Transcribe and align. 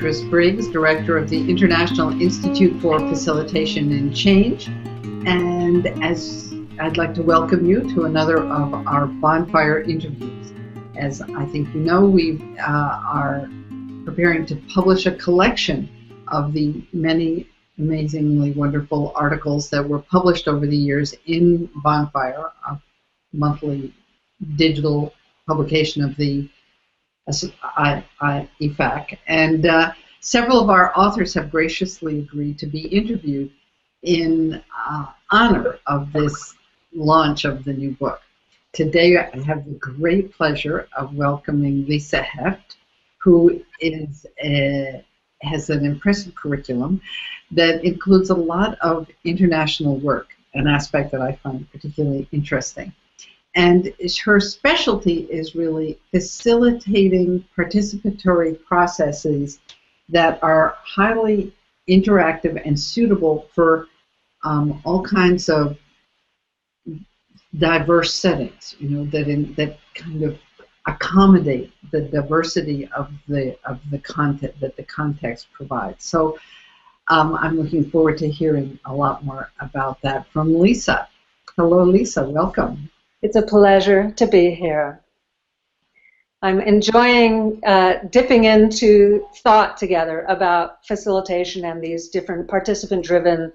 Beatrice 0.00 0.22
Briggs, 0.22 0.66
Director 0.68 1.18
of 1.18 1.28
the 1.28 1.50
International 1.50 2.08
Institute 2.22 2.80
for 2.80 2.98
Facilitation 3.00 3.92
and 3.92 4.16
Change. 4.16 4.68
And 5.26 5.86
as 6.02 6.54
I'd 6.80 6.96
like 6.96 7.12
to 7.16 7.22
welcome 7.22 7.66
you 7.66 7.82
to 7.94 8.04
another 8.04 8.38
of 8.38 8.72
our 8.86 9.08
bonfire 9.08 9.82
interviews. 9.82 10.54
As 10.96 11.20
I 11.20 11.44
think 11.44 11.74
you 11.74 11.80
know, 11.80 12.06
we 12.06 12.40
uh, 12.60 12.66
are 12.66 13.50
preparing 14.06 14.46
to 14.46 14.56
publish 14.72 15.04
a 15.04 15.12
collection 15.16 15.86
of 16.28 16.54
the 16.54 16.82
many 16.94 17.46
amazingly 17.78 18.52
wonderful 18.52 19.12
articles 19.14 19.68
that 19.68 19.86
were 19.86 19.98
published 19.98 20.48
over 20.48 20.66
the 20.66 20.78
years 20.78 21.14
in 21.26 21.68
Bonfire, 21.84 22.46
a 22.70 22.80
monthly 23.34 23.92
digital 24.56 25.12
publication 25.46 26.02
of 26.02 26.16
the 26.16 26.48
IFAC. 27.30 29.18
And 29.26 29.66
uh, 29.66 29.92
several 30.20 30.60
of 30.60 30.70
our 30.70 30.92
authors 30.98 31.34
have 31.34 31.50
graciously 31.50 32.20
agreed 32.20 32.58
to 32.58 32.66
be 32.66 32.86
interviewed 32.88 33.50
in 34.02 34.62
uh, 34.88 35.06
honor 35.30 35.78
of 35.86 36.12
this 36.12 36.54
launch 36.92 37.44
of 37.44 37.64
the 37.64 37.72
new 37.72 37.92
book. 37.92 38.20
Today, 38.72 39.18
I 39.18 39.42
have 39.42 39.64
the 39.64 39.72
great 39.72 40.32
pleasure 40.32 40.88
of 40.96 41.14
welcoming 41.14 41.86
Lisa 41.86 42.22
Heft, 42.22 42.76
who 43.18 43.62
is 43.80 44.26
a, 44.42 45.04
has 45.42 45.70
an 45.70 45.84
impressive 45.84 46.34
curriculum 46.34 47.00
that 47.50 47.84
includes 47.84 48.30
a 48.30 48.34
lot 48.34 48.78
of 48.80 49.08
international 49.24 49.96
work, 49.96 50.28
an 50.54 50.68
aspect 50.68 51.10
that 51.12 51.20
I 51.20 51.32
find 51.42 51.70
particularly 51.72 52.28
interesting. 52.30 52.92
And 53.54 53.92
her 54.24 54.38
specialty 54.38 55.22
is 55.30 55.54
really 55.56 55.98
facilitating 56.12 57.44
participatory 57.56 58.62
processes 58.64 59.58
that 60.08 60.42
are 60.42 60.76
highly 60.84 61.52
interactive 61.88 62.60
and 62.64 62.78
suitable 62.78 63.48
for 63.54 63.88
um, 64.44 64.80
all 64.84 65.02
kinds 65.02 65.48
of 65.48 65.76
diverse 67.58 68.14
settings. 68.14 68.76
You 68.78 68.90
know 68.90 69.04
that 69.06 69.28
in 69.28 69.52
that 69.54 69.78
kind 69.94 70.22
of 70.22 70.38
accommodate 70.86 71.72
the 71.90 72.02
diversity 72.02 72.88
of 72.96 73.10
the 73.28 73.58
of 73.64 73.80
the 73.90 73.98
content 73.98 74.54
that 74.60 74.76
the 74.76 74.84
context 74.84 75.48
provides. 75.52 76.04
So 76.04 76.38
um, 77.08 77.34
I'm 77.34 77.60
looking 77.60 77.90
forward 77.90 78.18
to 78.18 78.30
hearing 78.30 78.78
a 78.84 78.94
lot 78.94 79.24
more 79.24 79.50
about 79.60 80.00
that 80.02 80.28
from 80.28 80.58
Lisa. 80.58 81.08
Hello, 81.56 81.82
Lisa. 81.82 82.28
Welcome. 82.28 82.88
It's 83.22 83.36
a 83.36 83.42
pleasure 83.42 84.12
to 84.12 84.26
be 84.26 84.50
here. 84.50 85.00
I'm 86.42 86.60
enjoying 86.60 87.60
uh, 87.66 87.98
dipping 88.10 88.44
into 88.44 89.26
thought 89.42 89.76
together 89.76 90.24
about 90.26 90.86
facilitation 90.86 91.66
and 91.66 91.82
these 91.82 92.08
different 92.08 92.48
participant-driven 92.48 93.52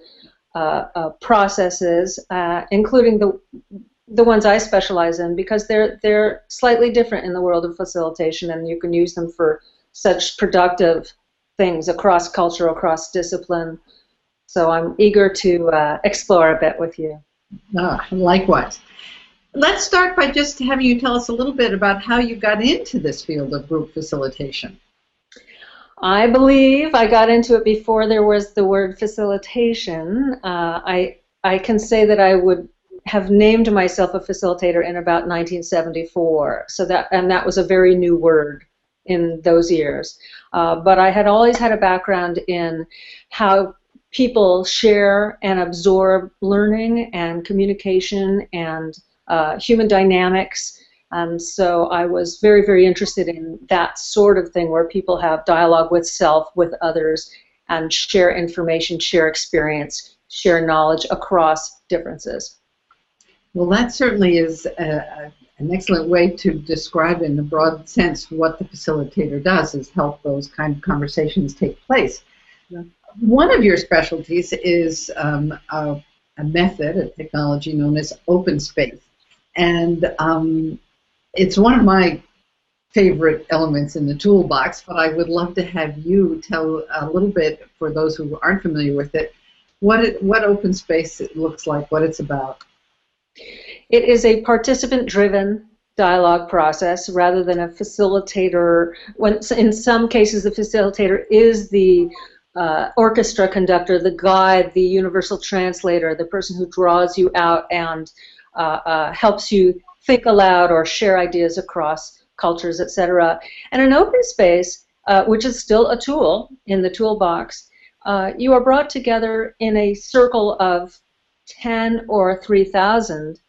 uh, 0.53 0.85
uh, 0.93 1.09
processes, 1.21 2.19
uh, 2.29 2.61
including 2.71 3.19
the 3.19 3.39
the 4.07 4.23
ones 4.23 4.45
I 4.45 4.59
specialize 4.59 5.17
in, 5.17 5.35
because 5.35 5.67
they're 5.67 5.99
they're 6.03 6.43
slightly 6.47 6.91
different 6.91 7.25
in 7.25 7.33
the 7.33 7.41
world 7.41 7.65
of 7.65 7.75
facilitation, 7.75 8.51
and 8.51 8.67
you 8.67 8.79
can 8.79 8.93
use 8.93 9.15
them 9.15 9.31
for 9.31 9.61
such 9.93 10.37
productive 10.37 11.11
things 11.57 11.87
across 11.89 12.29
culture, 12.29 12.67
across 12.67 13.11
discipline. 13.11 13.79
So 14.45 14.69
I'm 14.69 14.93
eager 14.99 15.27
to 15.27 15.69
uh, 15.69 15.99
explore 16.03 16.51
a 16.51 16.59
bit 16.59 16.79
with 16.79 16.99
you. 16.99 17.19
Ah, 17.77 18.05
likewise. 18.11 18.79
Let's 19.57 19.85
start 19.85 20.17
by 20.17 20.31
just 20.31 20.59
having 20.59 20.85
you 20.85 20.99
tell 20.99 21.15
us 21.15 21.29
a 21.29 21.33
little 21.33 21.53
bit 21.53 21.73
about 21.73 22.03
how 22.03 22.19
you 22.19 22.35
got 22.35 22.61
into 22.61 22.99
this 22.99 23.23
field 23.23 23.53
of 23.53 23.69
group 23.69 23.93
facilitation. 23.93 24.77
I 26.01 26.27
believe 26.27 26.93
I 26.93 27.07
got 27.07 27.29
into 27.29 27.55
it 27.55 27.63
before 27.63 28.05
there 28.05 28.25
was 28.25 28.53
the 28.53 28.65
word 28.65 28.99
facilitation. 28.99 30.41
Uh, 30.43 30.81
I 30.85 31.19
I 31.45 31.57
can 31.57 31.79
say 31.79 32.03
that 32.05 32.19
I 32.19 32.35
would 32.35 32.67
have 33.05 33.29
named 33.29 33.71
myself 33.71 34.13
a 34.13 34.19
facilitator 34.19 34.85
in 34.85 34.97
about 34.97 35.25
1974. 35.25 36.65
So 36.67 36.85
that 36.87 37.07
and 37.13 37.31
that 37.31 37.45
was 37.45 37.57
a 37.57 37.63
very 37.63 37.95
new 37.95 38.17
word 38.17 38.65
in 39.05 39.39
those 39.41 39.71
years. 39.71 40.19
Uh, 40.51 40.75
but 40.75 40.99
I 40.99 41.11
had 41.11 41.27
always 41.27 41.57
had 41.57 41.71
a 41.71 41.77
background 41.77 42.39
in 42.49 42.85
how 43.29 43.73
people 44.11 44.65
share 44.65 45.37
and 45.41 45.61
absorb 45.61 46.29
learning 46.41 47.09
and 47.13 47.45
communication 47.45 48.45
and 48.51 48.97
uh, 49.27 49.59
human 49.59 49.87
dynamics. 49.87 50.79
And 51.11 51.41
so 51.41 51.87
I 51.87 52.05
was 52.05 52.39
very, 52.39 52.65
very 52.65 52.85
interested 52.85 53.27
in 53.27 53.59
that 53.69 53.97
sort 53.99 54.37
of 54.37 54.51
thing 54.51 54.69
where 54.69 54.87
people 54.87 55.17
have 55.17 55.45
dialogue 55.45 55.91
with 55.91 56.07
self, 56.07 56.49
with 56.55 56.73
others, 56.81 57.31
and 57.69 57.91
share 57.91 58.35
information, 58.35 58.99
share 58.99 59.27
experience, 59.27 60.17
share 60.29 60.65
knowledge 60.65 61.05
across 61.11 61.81
differences. 61.89 62.59
Well, 63.53 63.69
that 63.69 63.93
certainly 63.93 64.37
is 64.37 64.65
a, 64.65 65.31
an 65.57 65.73
excellent 65.73 66.09
way 66.09 66.31
to 66.31 66.53
describe 66.53 67.21
in 67.21 67.39
a 67.39 67.43
broad 67.43 67.87
sense 67.87 68.29
what 68.29 68.59
the 68.59 68.65
facilitator 68.65 69.41
does 69.41 69.73
is 69.73 69.89
help 69.89 70.21
those 70.21 70.47
kind 70.47 70.75
of 70.75 70.81
conversations 70.81 71.53
take 71.53 71.79
place. 71.85 72.23
Yeah. 72.69 72.83
One 73.21 73.55
of 73.55 73.63
your 73.63 73.77
specialties 73.77 74.51
is 74.51 75.09
um, 75.15 75.57
a, 75.69 76.03
a, 76.37 76.43
method, 76.43 76.97
a 76.97 77.09
technology 77.11 77.71
known 77.71 77.95
as 77.95 78.11
open 78.27 78.59
space. 78.59 78.99
And 79.55 80.13
um, 80.19 80.79
it's 81.33 81.57
one 81.57 81.77
of 81.79 81.85
my 81.85 82.21
favorite 82.91 83.45
elements 83.49 83.95
in 83.95 84.05
the 84.05 84.15
toolbox, 84.15 84.83
but 84.87 84.95
I 84.95 85.09
would 85.09 85.27
love 85.27 85.53
to 85.55 85.63
have 85.63 85.97
you 85.97 86.41
tell 86.41 86.85
a 86.93 87.09
little 87.09 87.29
bit, 87.29 87.67
for 87.77 87.91
those 87.91 88.15
who 88.15 88.39
aren't 88.41 88.61
familiar 88.61 88.95
with 88.95 89.15
it, 89.15 89.33
what, 89.81 90.03
it, 90.03 90.23
what 90.23 90.43
open 90.43 90.73
space 90.73 91.19
it 91.19 91.35
looks 91.35 91.67
like, 91.67 91.91
what 91.91 92.03
it's 92.03 92.21
about. 92.21 92.63
It 93.89 94.05
is 94.05 94.23
a 94.23 94.41
participant-driven 94.41 95.65
dialogue 95.97 96.49
process 96.49 97.09
rather 97.09 97.43
than 97.43 97.59
a 97.59 97.67
facilitator. 97.67 98.93
When 99.15 99.39
in 99.57 99.73
some 99.73 100.07
cases, 100.07 100.43
the 100.43 100.51
facilitator 100.51 101.25
is 101.29 101.69
the 101.69 102.09
uh, 102.55 102.91
orchestra 102.95 103.47
conductor, 103.49 103.99
the 103.99 104.11
guide, 104.11 104.73
the 104.73 104.81
universal 104.81 105.37
translator, 105.37 106.15
the 106.15 106.25
person 106.25 106.57
who 106.57 106.67
draws 106.67 107.17
you 107.17 107.29
out 107.35 107.65
and 107.71 108.11
helps 109.13 109.51
you 109.51 109.79
think 110.05 110.25
aloud 110.25 110.71
or 110.71 110.85
share 110.85 111.17
ideas 111.17 111.57
across 111.57 112.23
cultures, 112.37 112.79
etc. 112.79 113.39
And 113.71 113.81
an 113.81 113.93
open 113.93 114.23
space, 114.23 114.85
uh, 115.07 115.23
which 115.25 115.45
is 115.45 115.59
still 115.59 115.89
a 115.89 115.99
tool 115.99 116.49
in 116.67 116.81
the 116.81 116.89
toolbox, 116.89 117.69
uh, 118.05 118.31
you 118.37 118.53
are 118.53 118.63
brought 118.63 118.89
together 118.89 119.55
in 119.59 119.75
a 119.77 119.93
circle 119.93 120.57
of 120.59 120.99
10 121.47 122.05
or 122.07 122.41
3,000 122.41 123.39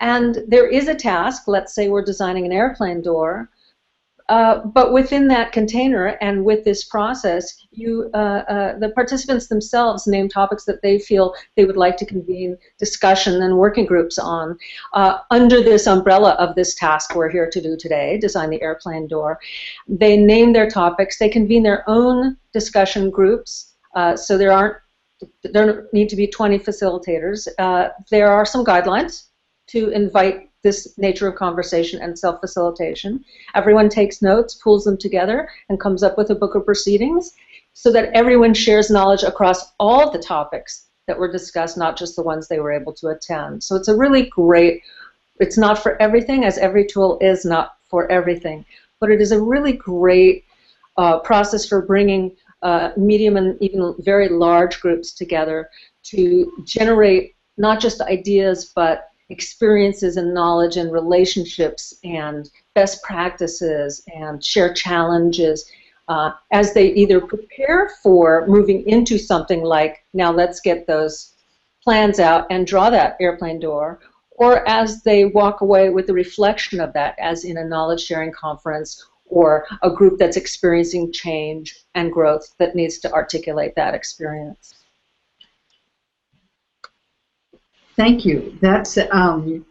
and 0.00 0.42
there 0.48 0.66
is 0.66 0.88
a 0.88 0.94
task, 0.94 1.46
let's 1.46 1.74
say 1.74 1.88
we're 1.88 2.02
designing 2.02 2.46
an 2.46 2.52
airplane 2.52 3.02
door, 3.02 3.50
uh, 4.30 4.64
but 4.64 4.92
within 4.92 5.26
that 5.26 5.50
container 5.50 6.06
and 6.20 6.44
with 6.44 6.64
this 6.64 6.84
process, 6.84 7.66
you, 7.72 8.08
uh, 8.14 8.44
uh, 8.48 8.78
the 8.78 8.90
participants 8.90 9.48
themselves 9.48 10.06
name 10.06 10.28
topics 10.28 10.64
that 10.64 10.80
they 10.82 11.00
feel 11.00 11.34
they 11.56 11.64
would 11.64 11.76
like 11.76 11.96
to 11.96 12.06
convene 12.06 12.56
discussion 12.78 13.42
and 13.42 13.58
working 13.58 13.84
groups 13.84 14.20
on 14.20 14.56
uh, 14.92 15.18
under 15.32 15.60
this 15.64 15.88
umbrella 15.88 16.36
of 16.38 16.54
this 16.54 16.76
task 16.76 17.16
we're 17.16 17.28
here 17.28 17.50
to 17.50 17.60
do 17.60 17.76
today, 17.76 18.18
design 18.18 18.50
the 18.50 18.62
airplane 18.62 19.08
door. 19.08 19.40
They 19.88 20.16
name 20.16 20.52
their 20.52 20.70
topics. 20.70 21.18
They 21.18 21.28
convene 21.28 21.64
their 21.64 21.82
own 21.90 22.36
discussion 22.52 23.10
groups. 23.10 23.74
Uh, 23.96 24.16
so 24.16 24.38
there 24.38 24.52
aren't 24.52 24.76
there 25.42 25.88
need 25.92 26.08
to 26.08 26.16
be 26.16 26.28
20 26.28 26.60
facilitators. 26.60 27.48
There 28.10 28.30
are 28.30 28.46
some 28.46 28.64
guidelines 28.64 29.24
to 29.70 29.90
invite 29.90 30.49
this 30.62 30.96
nature 30.98 31.28
of 31.28 31.34
conversation 31.34 32.00
and 32.00 32.18
self-facilitation. 32.18 33.24
Everyone 33.54 33.88
takes 33.88 34.22
notes, 34.22 34.54
pulls 34.54 34.84
them 34.84 34.96
together, 34.96 35.48
and 35.68 35.80
comes 35.80 36.02
up 36.02 36.18
with 36.18 36.30
a 36.30 36.34
book 36.34 36.54
of 36.54 36.64
proceedings 36.64 37.34
so 37.72 37.90
that 37.92 38.10
everyone 38.12 38.54
shares 38.54 38.90
knowledge 38.90 39.22
across 39.22 39.72
all 39.78 40.10
the 40.10 40.18
topics 40.18 40.86
that 41.06 41.18
were 41.18 41.30
discussed, 41.30 41.78
not 41.78 41.96
just 41.96 42.16
the 42.16 42.22
ones 42.22 42.46
they 42.46 42.60
were 42.60 42.72
able 42.72 42.92
to 42.92 43.08
attend. 43.08 43.62
So 43.64 43.74
it's 43.74 43.88
a 43.88 43.96
really 43.96 44.24
great, 44.24 44.82
it's 45.38 45.56
not 45.56 45.82
for 45.82 46.00
everything, 46.00 46.44
as 46.44 46.58
every 46.58 46.86
tool 46.86 47.18
is 47.20 47.44
not 47.44 47.76
for 47.88 48.10
everything, 48.10 48.64
but 49.00 49.10
it 49.10 49.20
is 49.20 49.32
a 49.32 49.40
really 49.40 49.72
great 49.72 50.44
uh, 50.96 51.18
process 51.20 51.66
for 51.66 51.82
bringing 51.82 52.36
uh, 52.62 52.90
medium 52.96 53.36
and 53.36 53.60
even 53.62 53.94
very 54.00 54.28
large 54.28 54.80
groups 54.80 55.12
together 55.12 55.70
to 56.02 56.52
generate 56.64 57.34
not 57.56 57.80
just 57.80 58.00
ideas 58.02 58.72
but 58.74 59.09
experiences 59.30 60.16
and 60.16 60.34
knowledge 60.34 60.76
and 60.76 60.92
relationships 60.92 61.94
and 62.04 62.50
best 62.74 63.02
practices 63.02 64.02
and 64.14 64.44
share 64.44 64.74
challenges 64.74 65.70
uh, 66.08 66.32
as 66.52 66.74
they 66.74 66.92
either 66.94 67.20
prepare 67.20 67.92
for 68.02 68.44
moving 68.48 68.86
into 68.88 69.16
something 69.16 69.62
like 69.62 70.04
now 70.12 70.32
let's 70.32 70.60
get 70.60 70.86
those 70.86 71.34
plans 71.82 72.18
out 72.18 72.46
and 72.50 72.66
draw 72.66 72.90
that 72.90 73.16
airplane 73.20 73.60
door 73.60 74.00
or 74.32 74.66
as 74.68 75.02
they 75.02 75.26
walk 75.26 75.60
away 75.60 75.90
with 75.90 76.06
the 76.06 76.12
reflection 76.12 76.80
of 76.80 76.92
that 76.92 77.14
as 77.18 77.44
in 77.44 77.58
a 77.58 77.64
knowledge 77.64 78.02
sharing 78.02 78.32
conference 78.32 79.06
or 79.26 79.66
a 79.82 79.90
group 79.90 80.18
that's 80.18 80.36
experiencing 80.36 81.12
change 81.12 81.84
and 81.94 82.12
growth 82.12 82.52
that 82.58 82.74
needs 82.74 82.98
to 82.98 83.12
articulate 83.12 83.74
that 83.76 83.94
experience. 83.94 84.74
Thank 88.00 88.24
you. 88.24 88.56
That's 88.62 88.96
um, 89.10 89.66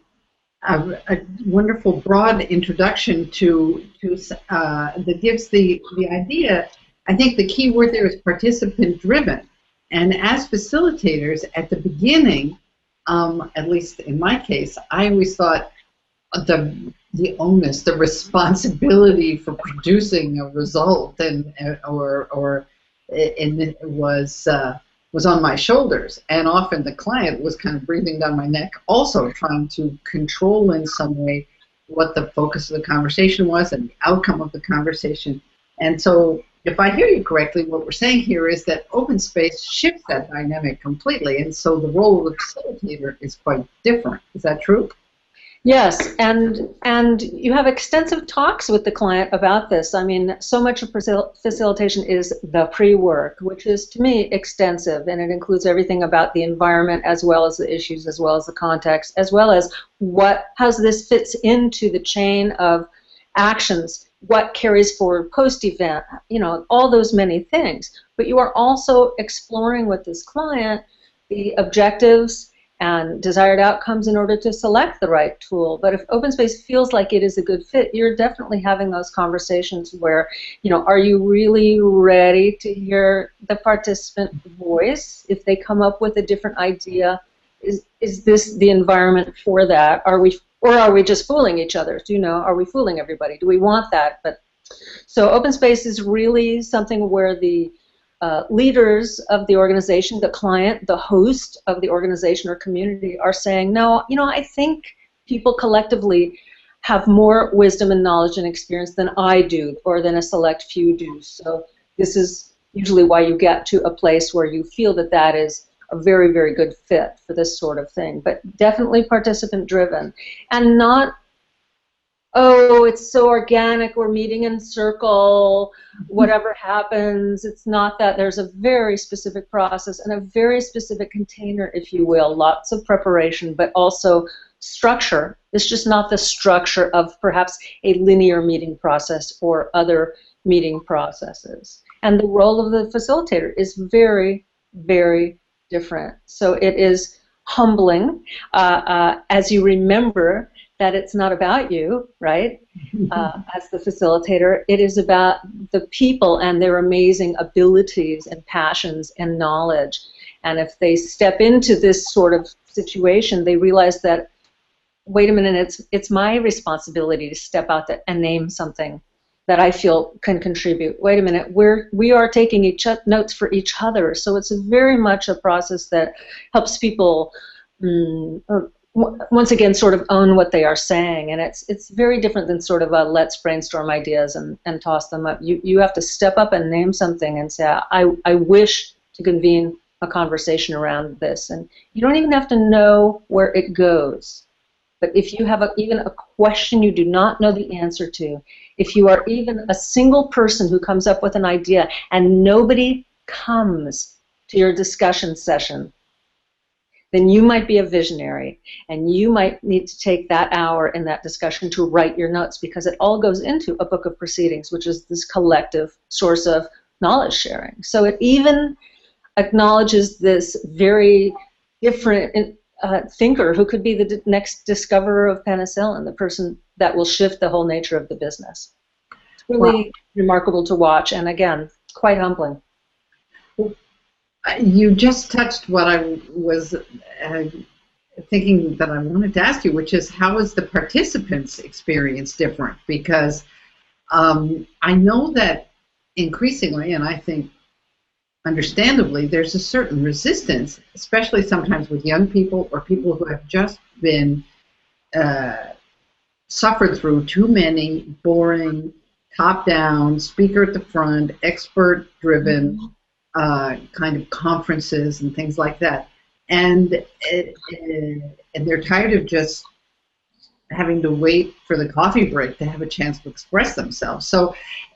a, 0.62 0.78
a, 1.08 1.18
wonderful 1.46 2.00
broad 2.00 2.42
introduction 2.42 3.28
to 3.32 3.84
to 4.00 4.16
uh, 4.50 4.92
that 4.98 5.20
gives 5.20 5.48
the 5.48 5.82
the 5.96 6.08
idea. 6.10 6.70
I 7.08 7.16
think 7.16 7.36
the 7.36 7.48
key 7.48 7.72
word 7.72 7.92
there 7.92 8.06
is 8.06 8.20
participant 8.20 9.00
driven, 9.00 9.48
and 9.90 10.14
as 10.14 10.46
facilitators 10.46 11.44
at 11.56 11.70
the 11.70 11.78
beginning, 11.78 12.56
um, 13.08 13.50
at 13.56 13.68
least 13.68 13.98
in 13.98 14.16
my 14.16 14.38
case, 14.38 14.78
I 14.92 15.08
always 15.08 15.34
thought 15.34 15.72
the 16.32 16.92
the 17.14 17.36
onus, 17.40 17.82
the 17.82 17.96
responsibility 17.96 19.38
for 19.38 19.54
producing 19.54 20.38
a 20.38 20.46
result, 20.50 21.18
and 21.18 21.52
or 21.84 22.28
or 22.30 22.68
it 23.08 23.76
was. 23.82 24.46
Uh, 24.46 24.78
was 25.12 25.26
on 25.26 25.42
my 25.42 25.56
shoulders, 25.56 26.22
and 26.28 26.46
often 26.46 26.82
the 26.82 26.94
client 26.94 27.42
was 27.42 27.56
kind 27.56 27.76
of 27.76 27.86
breathing 27.86 28.20
down 28.20 28.36
my 28.36 28.46
neck, 28.46 28.72
also 28.86 29.30
trying 29.32 29.66
to 29.68 29.98
control 30.04 30.72
in 30.72 30.86
some 30.86 31.16
way 31.16 31.46
what 31.86 32.14
the 32.14 32.28
focus 32.28 32.70
of 32.70 32.76
the 32.76 32.86
conversation 32.86 33.48
was 33.48 33.72
and 33.72 33.88
the 33.88 33.94
outcome 34.06 34.40
of 34.40 34.52
the 34.52 34.60
conversation. 34.60 35.42
And 35.80 36.00
so, 36.00 36.42
if 36.64 36.78
I 36.78 36.90
hear 36.90 37.08
you 37.08 37.24
correctly, 37.24 37.64
what 37.64 37.84
we're 37.84 37.90
saying 37.90 38.20
here 38.20 38.46
is 38.48 38.64
that 38.66 38.86
open 38.92 39.18
space 39.18 39.62
shifts 39.62 40.04
that 40.08 40.30
dynamic 40.30 40.80
completely, 40.80 41.38
and 41.38 41.54
so 41.54 41.80
the 41.80 41.88
role 41.88 42.26
of 42.26 42.32
the 42.32 42.38
facilitator 42.38 43.16
is 43.20 43.36
quite 43.36 43.66
different. 43.82 44.22
Is 44.34 44.42
that 44.42 44.60
true? 44.60 44.90
Yes, 45.62 46.14
and 46.18 46.74
and 46.84 47.20
you 47.20 47.52
have 47.52 47.66
extensive 47.66 48.26
talks 48.26 48.70
with 48.70 48.82
the 48.82 48.90
client 48.90 49.28
about 49.34 49.68
this. 49.68 49.92
I 49.92 50.04
mean, 50.04 50.36
so 50.40 50.58
much 50.58 50.82
of 50.82 50.90
facilitation 50.90 52.02
is 52.02 52.32
the 52.42 52.70
pre-work, 52.72 53.36
which 53.42 53.66
is 53.66 53.86
to 53.90 54.00
me 54.00 54.22
extensive, 54.32 55.06
and 55.06 55.20
it 55.20 55.30
includes 55.30 55.66
everything 55.66 56.02
about 56.02 56.32
the 56.32 56.44
environment 56.44 57.04
as 57.04 57.22
well 57.22 57.44
as 57.44 57.58
the 57.58 57.72
issues, 57.72 58.06
as 58.06 58.18
well 58.18 58.36
as 58.36 58.46
the 58.46 58.54
context, 58.54 59.12
as 59.18 59.32
well 59.32 59.50
as 59.50 59.70
what 59.98 60.46
how 60.56 60.70
this 60.70 61.06
fits 61.06 61.34
into 61.42 61.90
the 61.90 62.00
chain 62.00 62.52
of 62.52 62.88
actions, 63.36 64.08
what 64.20 64.54
carries 64.54 64.96
forward 64.96 65.30
post-event, 65.30 66.04
you 66.30 66.40
know, 66.40 66.64
all 66.70 66.90
those 66.90 67.12
many 67.12 67.40
things. 67.40 67.90
But 68.16 68.26
you 68.26 68.38
are 68.38 68.56
also 68.56 69.12
exploring 69.18 69.84
with 69.86 70.04
this 70.04 70.22
client 70.22 70.82
the 71.28 71.52
objectives 71.58 72.49
and 72.80 73.22
desired 73.22 73.60
outcomes 73.60 74.08
in 74.08 74.16
order 74.16 74.36
to 74.38 74.52
select 74.52 75.00
the 75.00 75.08
right 75.08 75.38
tool. 75.40 75.78
But 75.78 75.92
if 75.92 76.02
open 76.08 76.32
space 76.32 76.62
feels 76.64 76.94
like 76.94 77.12
it 77.12 77.22
is 77.22 77.36
a 77.36 77.42
good 77.42 77.66
fit, 77.66 77.94
you're 77.94 78.16
definitely 78.16 78.60
having 78.60 78.90
those 78.90 79.10
conversations 79.10 79.94
where, 79.94 80.28
you 80.62 80.70
know, 80.70 80.84
are 80.86 80.98
you 80.98 81.22
really 81.22 81.78
ready 81.80 82.52
to 82.60 82.72
hear 82.72 83.32
the 83.48 83.56
participant 83.56 84.32
voice? 84.58 85.26
If 85.28 85.44
they 85.44 85.56
come 85.56 85.82
up 85.82 86.00
with 86.00 86.16
a 86.16 86.22
different 86.22 86.56
idea, 86.56 87.20
is 87.60 87.84
is 88.00 88.24
this 88.24 88.56
the 88.56 88.70
environment 88.70 89.36
for 89.44 89.66
that? 89.66 90.02
Are 90.06 90.18
we 90.18 90.40
or 90.62 90.72
are 90.72 90.92
we 90.92 91.02
just 91.02 91.26
fooling 91.26 91.58
each 91.58 91.76
other? 91.76 92.00
Do 92.04 92.14
you 92.14 92.18
know, 92.18 92.36
are 92.36 92.54
we 92.54 92.64
fooling 92.64 92.98
everybody? 92.98 93.36
Do 93.36 93.46
we 93.46 93.58
want 93.58 93.90
that? 93.90 94.20
But 94.22 94.42
so 95.06 95.28
open 95.30 95.52
space 95.52 95.84
is 95.84 96.00
really 96.00 96.62
something 96.62 97.10
where 97.10 97.38
the 97.38 97.72
uh, 98.20 98.44
leaders 98.50 99.18
of 99.30 99.46
the 99.46 99.56
organization, 99.56 100.20
the 100.20 100.28
client, 100.28 100.86
the 100.86 100.96
host 100.96 101.60
of 101.66 101.80
the 101.80 101.88
organization 101.88 102.50
or 102.50 102.56
community 102.56 103.18
are 103.18 103.32
saying, 103.32 103.72
no, 103.72 104.04
you 104.08 104.16
know, 104.16 104.26
I 104.26 104.42
think 104.42 104.84
people 105.26 105.54
collectively 105.54 106.38
have 106.82 107.06
more 107.06 107.50
wisdom 107.54 107.90
and 107.90 108.02
knowledge 108.02 108.36
and 108.38 108.46
experience 108.46 108.94
than 108.94 109.10
I 109.16 109.42
do 109.42 109.76
or 109.84 110.02
than 110.02 110.16
a 110.16 110.22
select 110.22 110.64
few 110.64 110.96
do. 110.96 111.20
So 111.22 111.64
this 111.98 112.16
is 112.16 112.54
usually 112.72 113.04
why 113.04 113.20
you 113.20 113.36
get 113.36 113.66
to 113.66 113.82
a 113.82 113.90
place 113.90 114.32
where 114.32 114.46
you 114.46 114.64
feel 114.64 114.94
that 114.94 115.10
that 115.10 115.34
is 115.34 115.66
a 115.90 116.00
very, 116.00 116.32
very 116.32 116.54
good 116.54 116.74
fit 116.86 117.18
for 117.26 117.34
this 117.34 117.58
sort 117.58 117.78
of 117.78 117.90
thing. 117.90 118.20
But 118.20 118.40
definitely 118.56 119.04
participant 119.04 119.66
driven 119.66 120.14
and 120.50 120.78
not 120.78 121.14
oh, 122.34 122.84
it's 122.84 123.10
so 123.10 123.26
organic, 123.28 123.96
we're 123.96 124.08
meeting 124.08 124.44
in 124.44 124.60
circle, 124.60 125.72
whatever 126.06 126.54
happens. 126.54 127.44
It's 127.44 127.66
not 127.66 127.98
that. 127.98 128.16
There's 128.16 128.38
a 128.38 128.50
very 128.56 128.96
specific 128.96 129.50
process 129.50 129.98
and 130.00 130.12
a 130.12 130.20
very 130.20 130.60
specific 130.60 131.10
container, 131.10 131.70
if 131.74 131.92
you 131.92 132.06
will, 132.06 132.36
lots 132.36 132.72
of 132.72 132.84
preparation, 132.84 133.54
but 133.54 133.72
also 133.74 134.26
structure. 134.60 135.38
It's 135.52 135.68
just 135.68 135.86
not 135.86 136.10
the 136.10 136.18
structure 136.18 136.90
of 136.90 137.18
perhaps 137.20 137.58
a 137.82 137.94
linear 137.94 138.42
meeting 138.42 138.76
process 138.76 139.36
or 139.40 139.70
other 139.74 140.14
meeting 140.44 140.80
processes. 140.80 141.82
And 142.02 142.20
the 142.20 142.26
role 142.26 142.64
of 142.64 142.70
the 142.70 142.96
facilitator 142.96 143.52
is 143.56 143.74
very, 143.90 144.46
very 144.74 145.38
different. 145.70 146.16
So 146.26 146.54
it 146.54 146.76
is 146.76 147.18
humbling 147.44 148.22
uh, 148.54 148.82
uh, 148.86 149.20
as 149.30 149.50
you 149.50 149.64
remember 149.64 150.49
that 150.80 150.94
it's 150.94 151.14
not 151.14 151.30
about 151.30 151.70
you, 151.70 152.08
right? 152.18 152.60
Uh, 153.12 153.42
as 153.56 153.68
the 153.70 153.78
facilitator, 153.78 154.62
it 154.68 154.78
is 154.78 154.96
about 154.96 155.40
the 155.72 155.80
people 155.90 156.38
and 156.38 156.60
their 156.60 156.78
amazing 156.78 157.34
abilities 157.38 158.26
and 158.26 158.44
passions 158.46 159.12
and 159.18 159.38
knowledge. 159.38 160.00
And 160.44 160.58
if 160.58 160.78
they 160.78 160.96
step 160.96 161.40
into 161.40 161.76
this 161.76 162.12
sort 162.12 162.34
of 162.34 162.48
situation, 162.66 163.44
they 163.44 163.56
realize 163.56 164.00
that, 164.02 164.30
wait 165.06 165.28
a 165.28 165.32
minute, 165.32 165.56
it's 165.56 165.80
it's 165.92 166.10
my 166.10 166.36
responsibility 166.36 167.28
to 167.28 167.34
step 167.34 167.68
out 167.68 167.86
that, 167.88 168.02
and 168.06 168.20
name 168.20 168.48
something 168.48 169.00
that 169.46 169.60
I 169.60 169.70
feel 169.70 170.12
can 170.22 170.38
contribute. 170.38 171.00
Wait 171.00 171.18
a 171.18 171.22
minute, 171.22 171.52
we're 171.52 171.88
we 171.92 172.12
are 172.12 172.28
taking 172.28 172.64
each 172.64 172.86
notes 173.06 173.32
for 173.32 173.50
each 173.52 173.74
other. 173.82 174.14
So 174.14 174.36
it's 174.36 174.50
very 174.50 174.96
much 174.96 175.28
a 175.28 175.34
process 175.34 175.86
that 175.88 176.14
helps 176.54 176.78
people. 176.78 177.32
Mm, 177.82 178.42
once 178.94 179.52
again 179.52 179.72
sort 179.72 179.94
of 179.94 180.04
own 180.08 180.34
what 180.34 180.50
they 180.50 180.64
are 180.64 180.76
saying. 180.76 181.30
And 181.30 181.40
it's 181.40 181.64
it's 181.68 181.90
very 181.90 182.20
different 182.20 182.48
than 182.48 182.60
sort 182.60 182.82
of 182.82 182.92
a 182.92 183.04
let's 183.04 183.36
brainstorm 183.36 183.90
ideas 183.90 184.34
and, 184.34 184.58
and 184.66 184.80
toss 184.82 185.08
them 185.08 185.26
up. 185.26 185.38
You 185.40 185.60
you 185.62 185.78
have 185.78 185.92
to 185.94 186.02
step 186.02 186.34
up 186.36 186.52
and 186.52 186.70
name 186.70 186.92
something 186.92 187.38
and 187.38 187.52
say 187.52 187.64
I, 187.66 188.06
I 188.24 188.34
wish 188.34 188.94
to 189.14 189.22
convene 189.22 189.76
a 190.02 190.06
conversation 190.06 190.74
around 190.74 191.20
this. 191.20 191.50
And 191.50 191.68
you 191.92 192.00
don't 192.00 192.16
even 192.16 192.32
have 192.32 192.48
to 192.48 192.56
know 192.56 193.22
where 193.28 193.52
it 193.52 193.74
goes. 193.74 194.44
But 195.00 195.14
if 195.14 195.38
you 195.38 195.46
have 195.46 195.62
a, 195.62 195.70
even 195.78 196.00
a 196.00 196.10
question 196.10 196.82
you 196.82 196.92
do 196.92 197.04
not 197.04 197.40
know 197.40 197.52
the 197.52 197.74
answer 197.76 198.10
to 198.10 198.42
if 198.76 198.96
you 198.96 199.08
are 199.08 199.24
even 199.26 199.64
a 199.68 199.74
single 199.74 200.28
person 200.28 200.68
who 200.68 200.78
comes 200.78 201.06
up 201.06 201.22
with 201.22 201.36
an 201.36 201.44
idea 201.44 201.88
and 202.10 202.42
nobody 202.42 203.06
comes 203.26 204.16
to 204.48 204.58
your 204.58 204.74
discussion 204.74 205.36
session 205.36 205.92
then 207.12 207.28
you 207.28 207.42
might 207.42 207.66
be 207.66 207.78
a 207.78 207.84
visionary 207.84 208.60
and 208.88 209.12
you 209.12 209.32
might 209.32 209.62
need 209.64 209.86
to 209.88 209.98
take 209.98 210.28
that 210.28 210.48
hour 210.52 210.88
in 210.88 211.04
that 211.04 211.22
discussion 211.22 211.70
to 211.70 211.88
write 211.88 212.16
your 212.16 212.30
notes 212.30 212.58
because 212.58 212.86
it 212.86 212.96
all 213.00 213.20
goes 213.20 213.40
into 213.40 213.76
a 213.80 213.84
book 213.84 214.06
of 214.06 214.18
proceedings, 214.18 214.70
which 214.70 214.86
is 214.86 215.06
this 215.06 215.24
collective 215.24 215.96
source 216.08 216.46
of 216.46 216.66
knowledge 217.00 217.34
sharing. 217.34 217.82
So 217.82 218.04
it 218.04 218.16
even 218.20 218.76
acknowledges 219.36 220.18
this 220.18 220.56
very 220.70 221.34
different 221.82 222.56
uh, 222.82 223.00
thinker 223.18 223.54
who 223.54 223.64
could 223.64 223.82
be 223.82 223.94
the 223.94 224.04
d- 224.04 224.22
next 224.26 224.64
discoverer 224.64 225.26
of 225.26 225.44
penicillin, 225.44 226.04
the 226.04 226.12
person 226.12 226.58
that 226.76 226.94
will 226.94 227.04
shift 227.04 227.40
the 227.40 227.48
whole 227.48 227.66
nature 227.66 227.96
of 227.96 228.08
the 228.08 228.14
business. 228.14 228.72
It's 229.12 229.44
really 229.48 229.84
wow. 229.84 229.90
remarkable 230.14 230.64
to 230.64 230.74
watch 230.74 231.12
and 231.12 231.28
again, 231.28 231.70
quite 231.94 232.18
humbling 232.18 232.62
you 234.60 234.94
just 234.94 235.30
touched 235.30 235.68
what 235.68 235.88
I 235.88 236.18
was 236.30 236.74
uh, 236.74 237.44
thinking 238.28 238.76
that 238.76 238.90
I 238.90 238.98
wanted 238.98 239.34
to 239.34 239.42
ask 239.42 239.64
you, 239.64 239.72
which 239.72 239.94
is 239.94 240.08
how 240.08 240.38
is 240.38 240.54
the 240.54 240.62
participants' 240.62 241.58
experience 241.58 242.36
different? 242.36 242.76
Because 242.86 243.44
um, 244.10 244.66
I 244.82 244.94
know 244.94 245.32
that 245.32 245.70
increasingly, 246.16 246.94
and 246.94 247.04
I 247.04 247.18
think 247.18 247.50
understandably, 248.46 249.26
there's 249.26 249.54
a 249.54 249.60
certain 249.60 250.02
resistance, 250.02 250.80
especially 250.94 251.42
sometimes 251.42 251.90
with 251.90 252.04
young 252.04 252.26
people 252.26 252.68
or 252.72 252.80
people 252.80 253.14
who 253.14 253.26
have 253.26 253.46
just 253.46 253.78
been 254.00 254.42
uh, 255.14 255.56
suffered 256.48 256.98
through 256.98 257.26
too 257.26 257.46
many 257.46 258.16
boring, 258.22 258.92
top-down, 259.36 260.18
speaker 260.18 260.64
at 260.64 260.72
the 260.72 260.80
front, 260.80 261.32
expert-driven. 261.42 262.76
Mm-hmm 262.76 262.86
uh, 263.34 263.76
kind 263.92 264.16
of 264.16 264.28
conferences 264.30 265.20
and 265.20 265.34
things 265.34 265.58
like 265.58 265.78
that. 265.78 266.08
And, 266.48 267.04
it, 267.22 267.54
and 268.54 268.66
they're 268.66 268.82
tired 268.82 269.12
of 269.12 269.26
just 269.26 269.64
having 270.70 271.02
to 271.02 271.10
wait 271.10 271.54
for 271.66 271.76
the 271.76 271.88
coffee 271.88 272.26
break 272.26 272.58
to 272.58 272.64
have 272.64 272.82
a 272.82 272.86
chance 272.86 273.18
to 273.20 273.28
express 273.28 273.74
themselves. 273.74 274.26
So, 274.26 274.54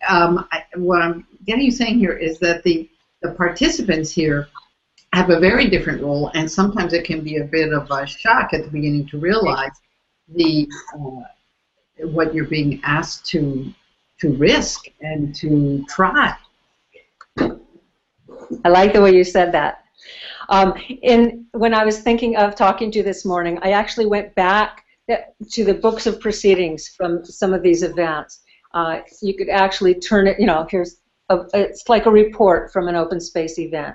um, 0.08 0.46
I, 0.52 0.64
what 0.76 1.02
I'm 1.02 1.26
getting 1.44 1.64
you 1.64 1.70
saying 1.70 1.98
here 1.98 2.16
is 2.16 2.38
that 2.40 2.62
the, 2.62 2.88
the 3.22 3.32
participants 3.32 4.10
here 4.10 4.48
have 5.12 5.30
a 5.30 5.38
very 5.38 5.68
different 5.68 6.02
role, 6.02 6.30
and 6.34 6.50
sometimes 6.50 6.92
it 6.92 7.04
can 7.04 7.22
be 7.22 7.36
a 7.36 7.44
bit 7.44 7.72
of 7.72 7.90
a 7.90 8.06
shock 8.06 8.52
at 8.52 8.64
the 8.64 8.70
beginning 8.70 9.06
to 9.06 9.18
realize 9.18 9.70
the 10.28 10.68
uh, 10.96 11.22
what 12.06 12.34
you're 12.34 12.46
being 12.46 12.80
asked 12.82 13.26
to 13.26 13.72
to 14.20 14.34
risk 14.34 14.86
and 15.00 15.34
to 15.34 15.84
try. 15.88 16.34
I 18.64 18.68
like 18.68 18.92
the 18.92 19.00
way 19.00 19.14
you 19.14 19.24
said 19.24 19.52
that. 19.52 19.84
Um, 20.48 20.74
in 21.02 21.46
when 21.52 21.74
I 21.74 21.84
was 21.84 22.00
thinking 22.00 22.36
of 22.36 22.54
talking 22.54 22.90
to 22.90 22.98
you 22.98 23.04
this 23.04 23.24
morning, 23.24 23.58
I 23.62 23.70
actually 23.70 24.06
went 24.06 24.34
back 24.34 24.84
to 25.08 25.64
the 25.64 25.74
books 25.74 26.06
of 26.06 26.20
proceedings 26.20 26.88
from 26.88 27.24
some 27.24 27.52
of 27.52 27.62
these 27.62 27.82
events. 27.82 28.40
Uh, 28.72 29.00
you 29.22 29.34
could 29.36 29.48
actually 29.48 29.94
turn 29.94 30.26
it, 30.26 30.40
you 30.40 30.46
know, 30.46 30.66
here's 30.70 30.96
a, 31.28 31.44
it's 31.54 31.88
like 31.88 32.06
a 32.06 32.10
report 32.10 32.72
from 32.72 32.88
an 32.88 32.96
open 32.96 33.20
space 33.20 33.58
event. 33.58 33.94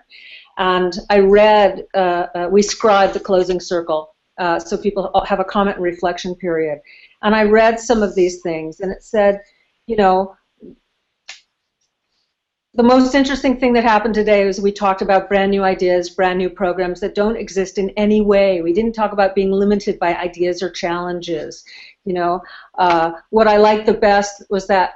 And 0.57 0.93
I 1.09 1.19
read, 1.19 1.85
uh, 1.93 2.27
uh, 2.35 2.47
we 2.51 2.61
scribed 2.61 3.13
the 3.13 3.19
closing 3.19 3.59
circle 3.59 4.15
uh, 4.39 4.59
so 4.59 4.77
people 4.77 5.11
have 5.27 5.39
a 5.39 5.43
comment 5.43 5.77
and 5.77 5.83
reflection 5.83 6.35
period. 6.35 6.79
And 7.21 7.35
I 7.35 7.43
read 7.43 7.79
some 7.79 8.01
of 8.01 8.15
these 8.15 8.41
things, 8.41 8.79
and 8.79 8.91
it 8.91 9.03
said, 9.03 9.41
you 9.87 9.97
know, 9.97 10.35
the 12.79 12.83
most 12.83 13.13
interesting 13.13 13.59
thing 13.59 13.73
that 13.73 13.83
happened 13.83 14.13
today 14.13 14.45
was 14.45 14.61
we 14.61 14.71
talked 14.71 15.01
about 15.01 15.27
brand 15.27 15.51
new 15.51 15.65
ideas, 15.65 16.09
brand 16.09 16.37
new 16.37 16.49
programs 16.49 17.01
that 17.01 17.13
don't 17.13 17.35
exist 17.35 17.77
in 17.77 17.89
any 17.97 18.21
way. 18.21 18.61
We 18.61 18.71
didn't 18.71 18.93
talk 18.93 19.11
about 19.11 19.35
being 19.35 19.51
limited 19.51 19.99
by 19.99 20.15
ideas 20.15 20.63
or 20.63 20.69
challenges. 20.69 21.65
You 22.05 22.13
know, 22.13 22.41
uh, 22.77 23.11
what 23.31 23.49
I 23.49 23.57
liked 23.57 23.85
the 23.85 23.95
best 23.95 24.43
was 24.49 24.65
that 24.67 24.91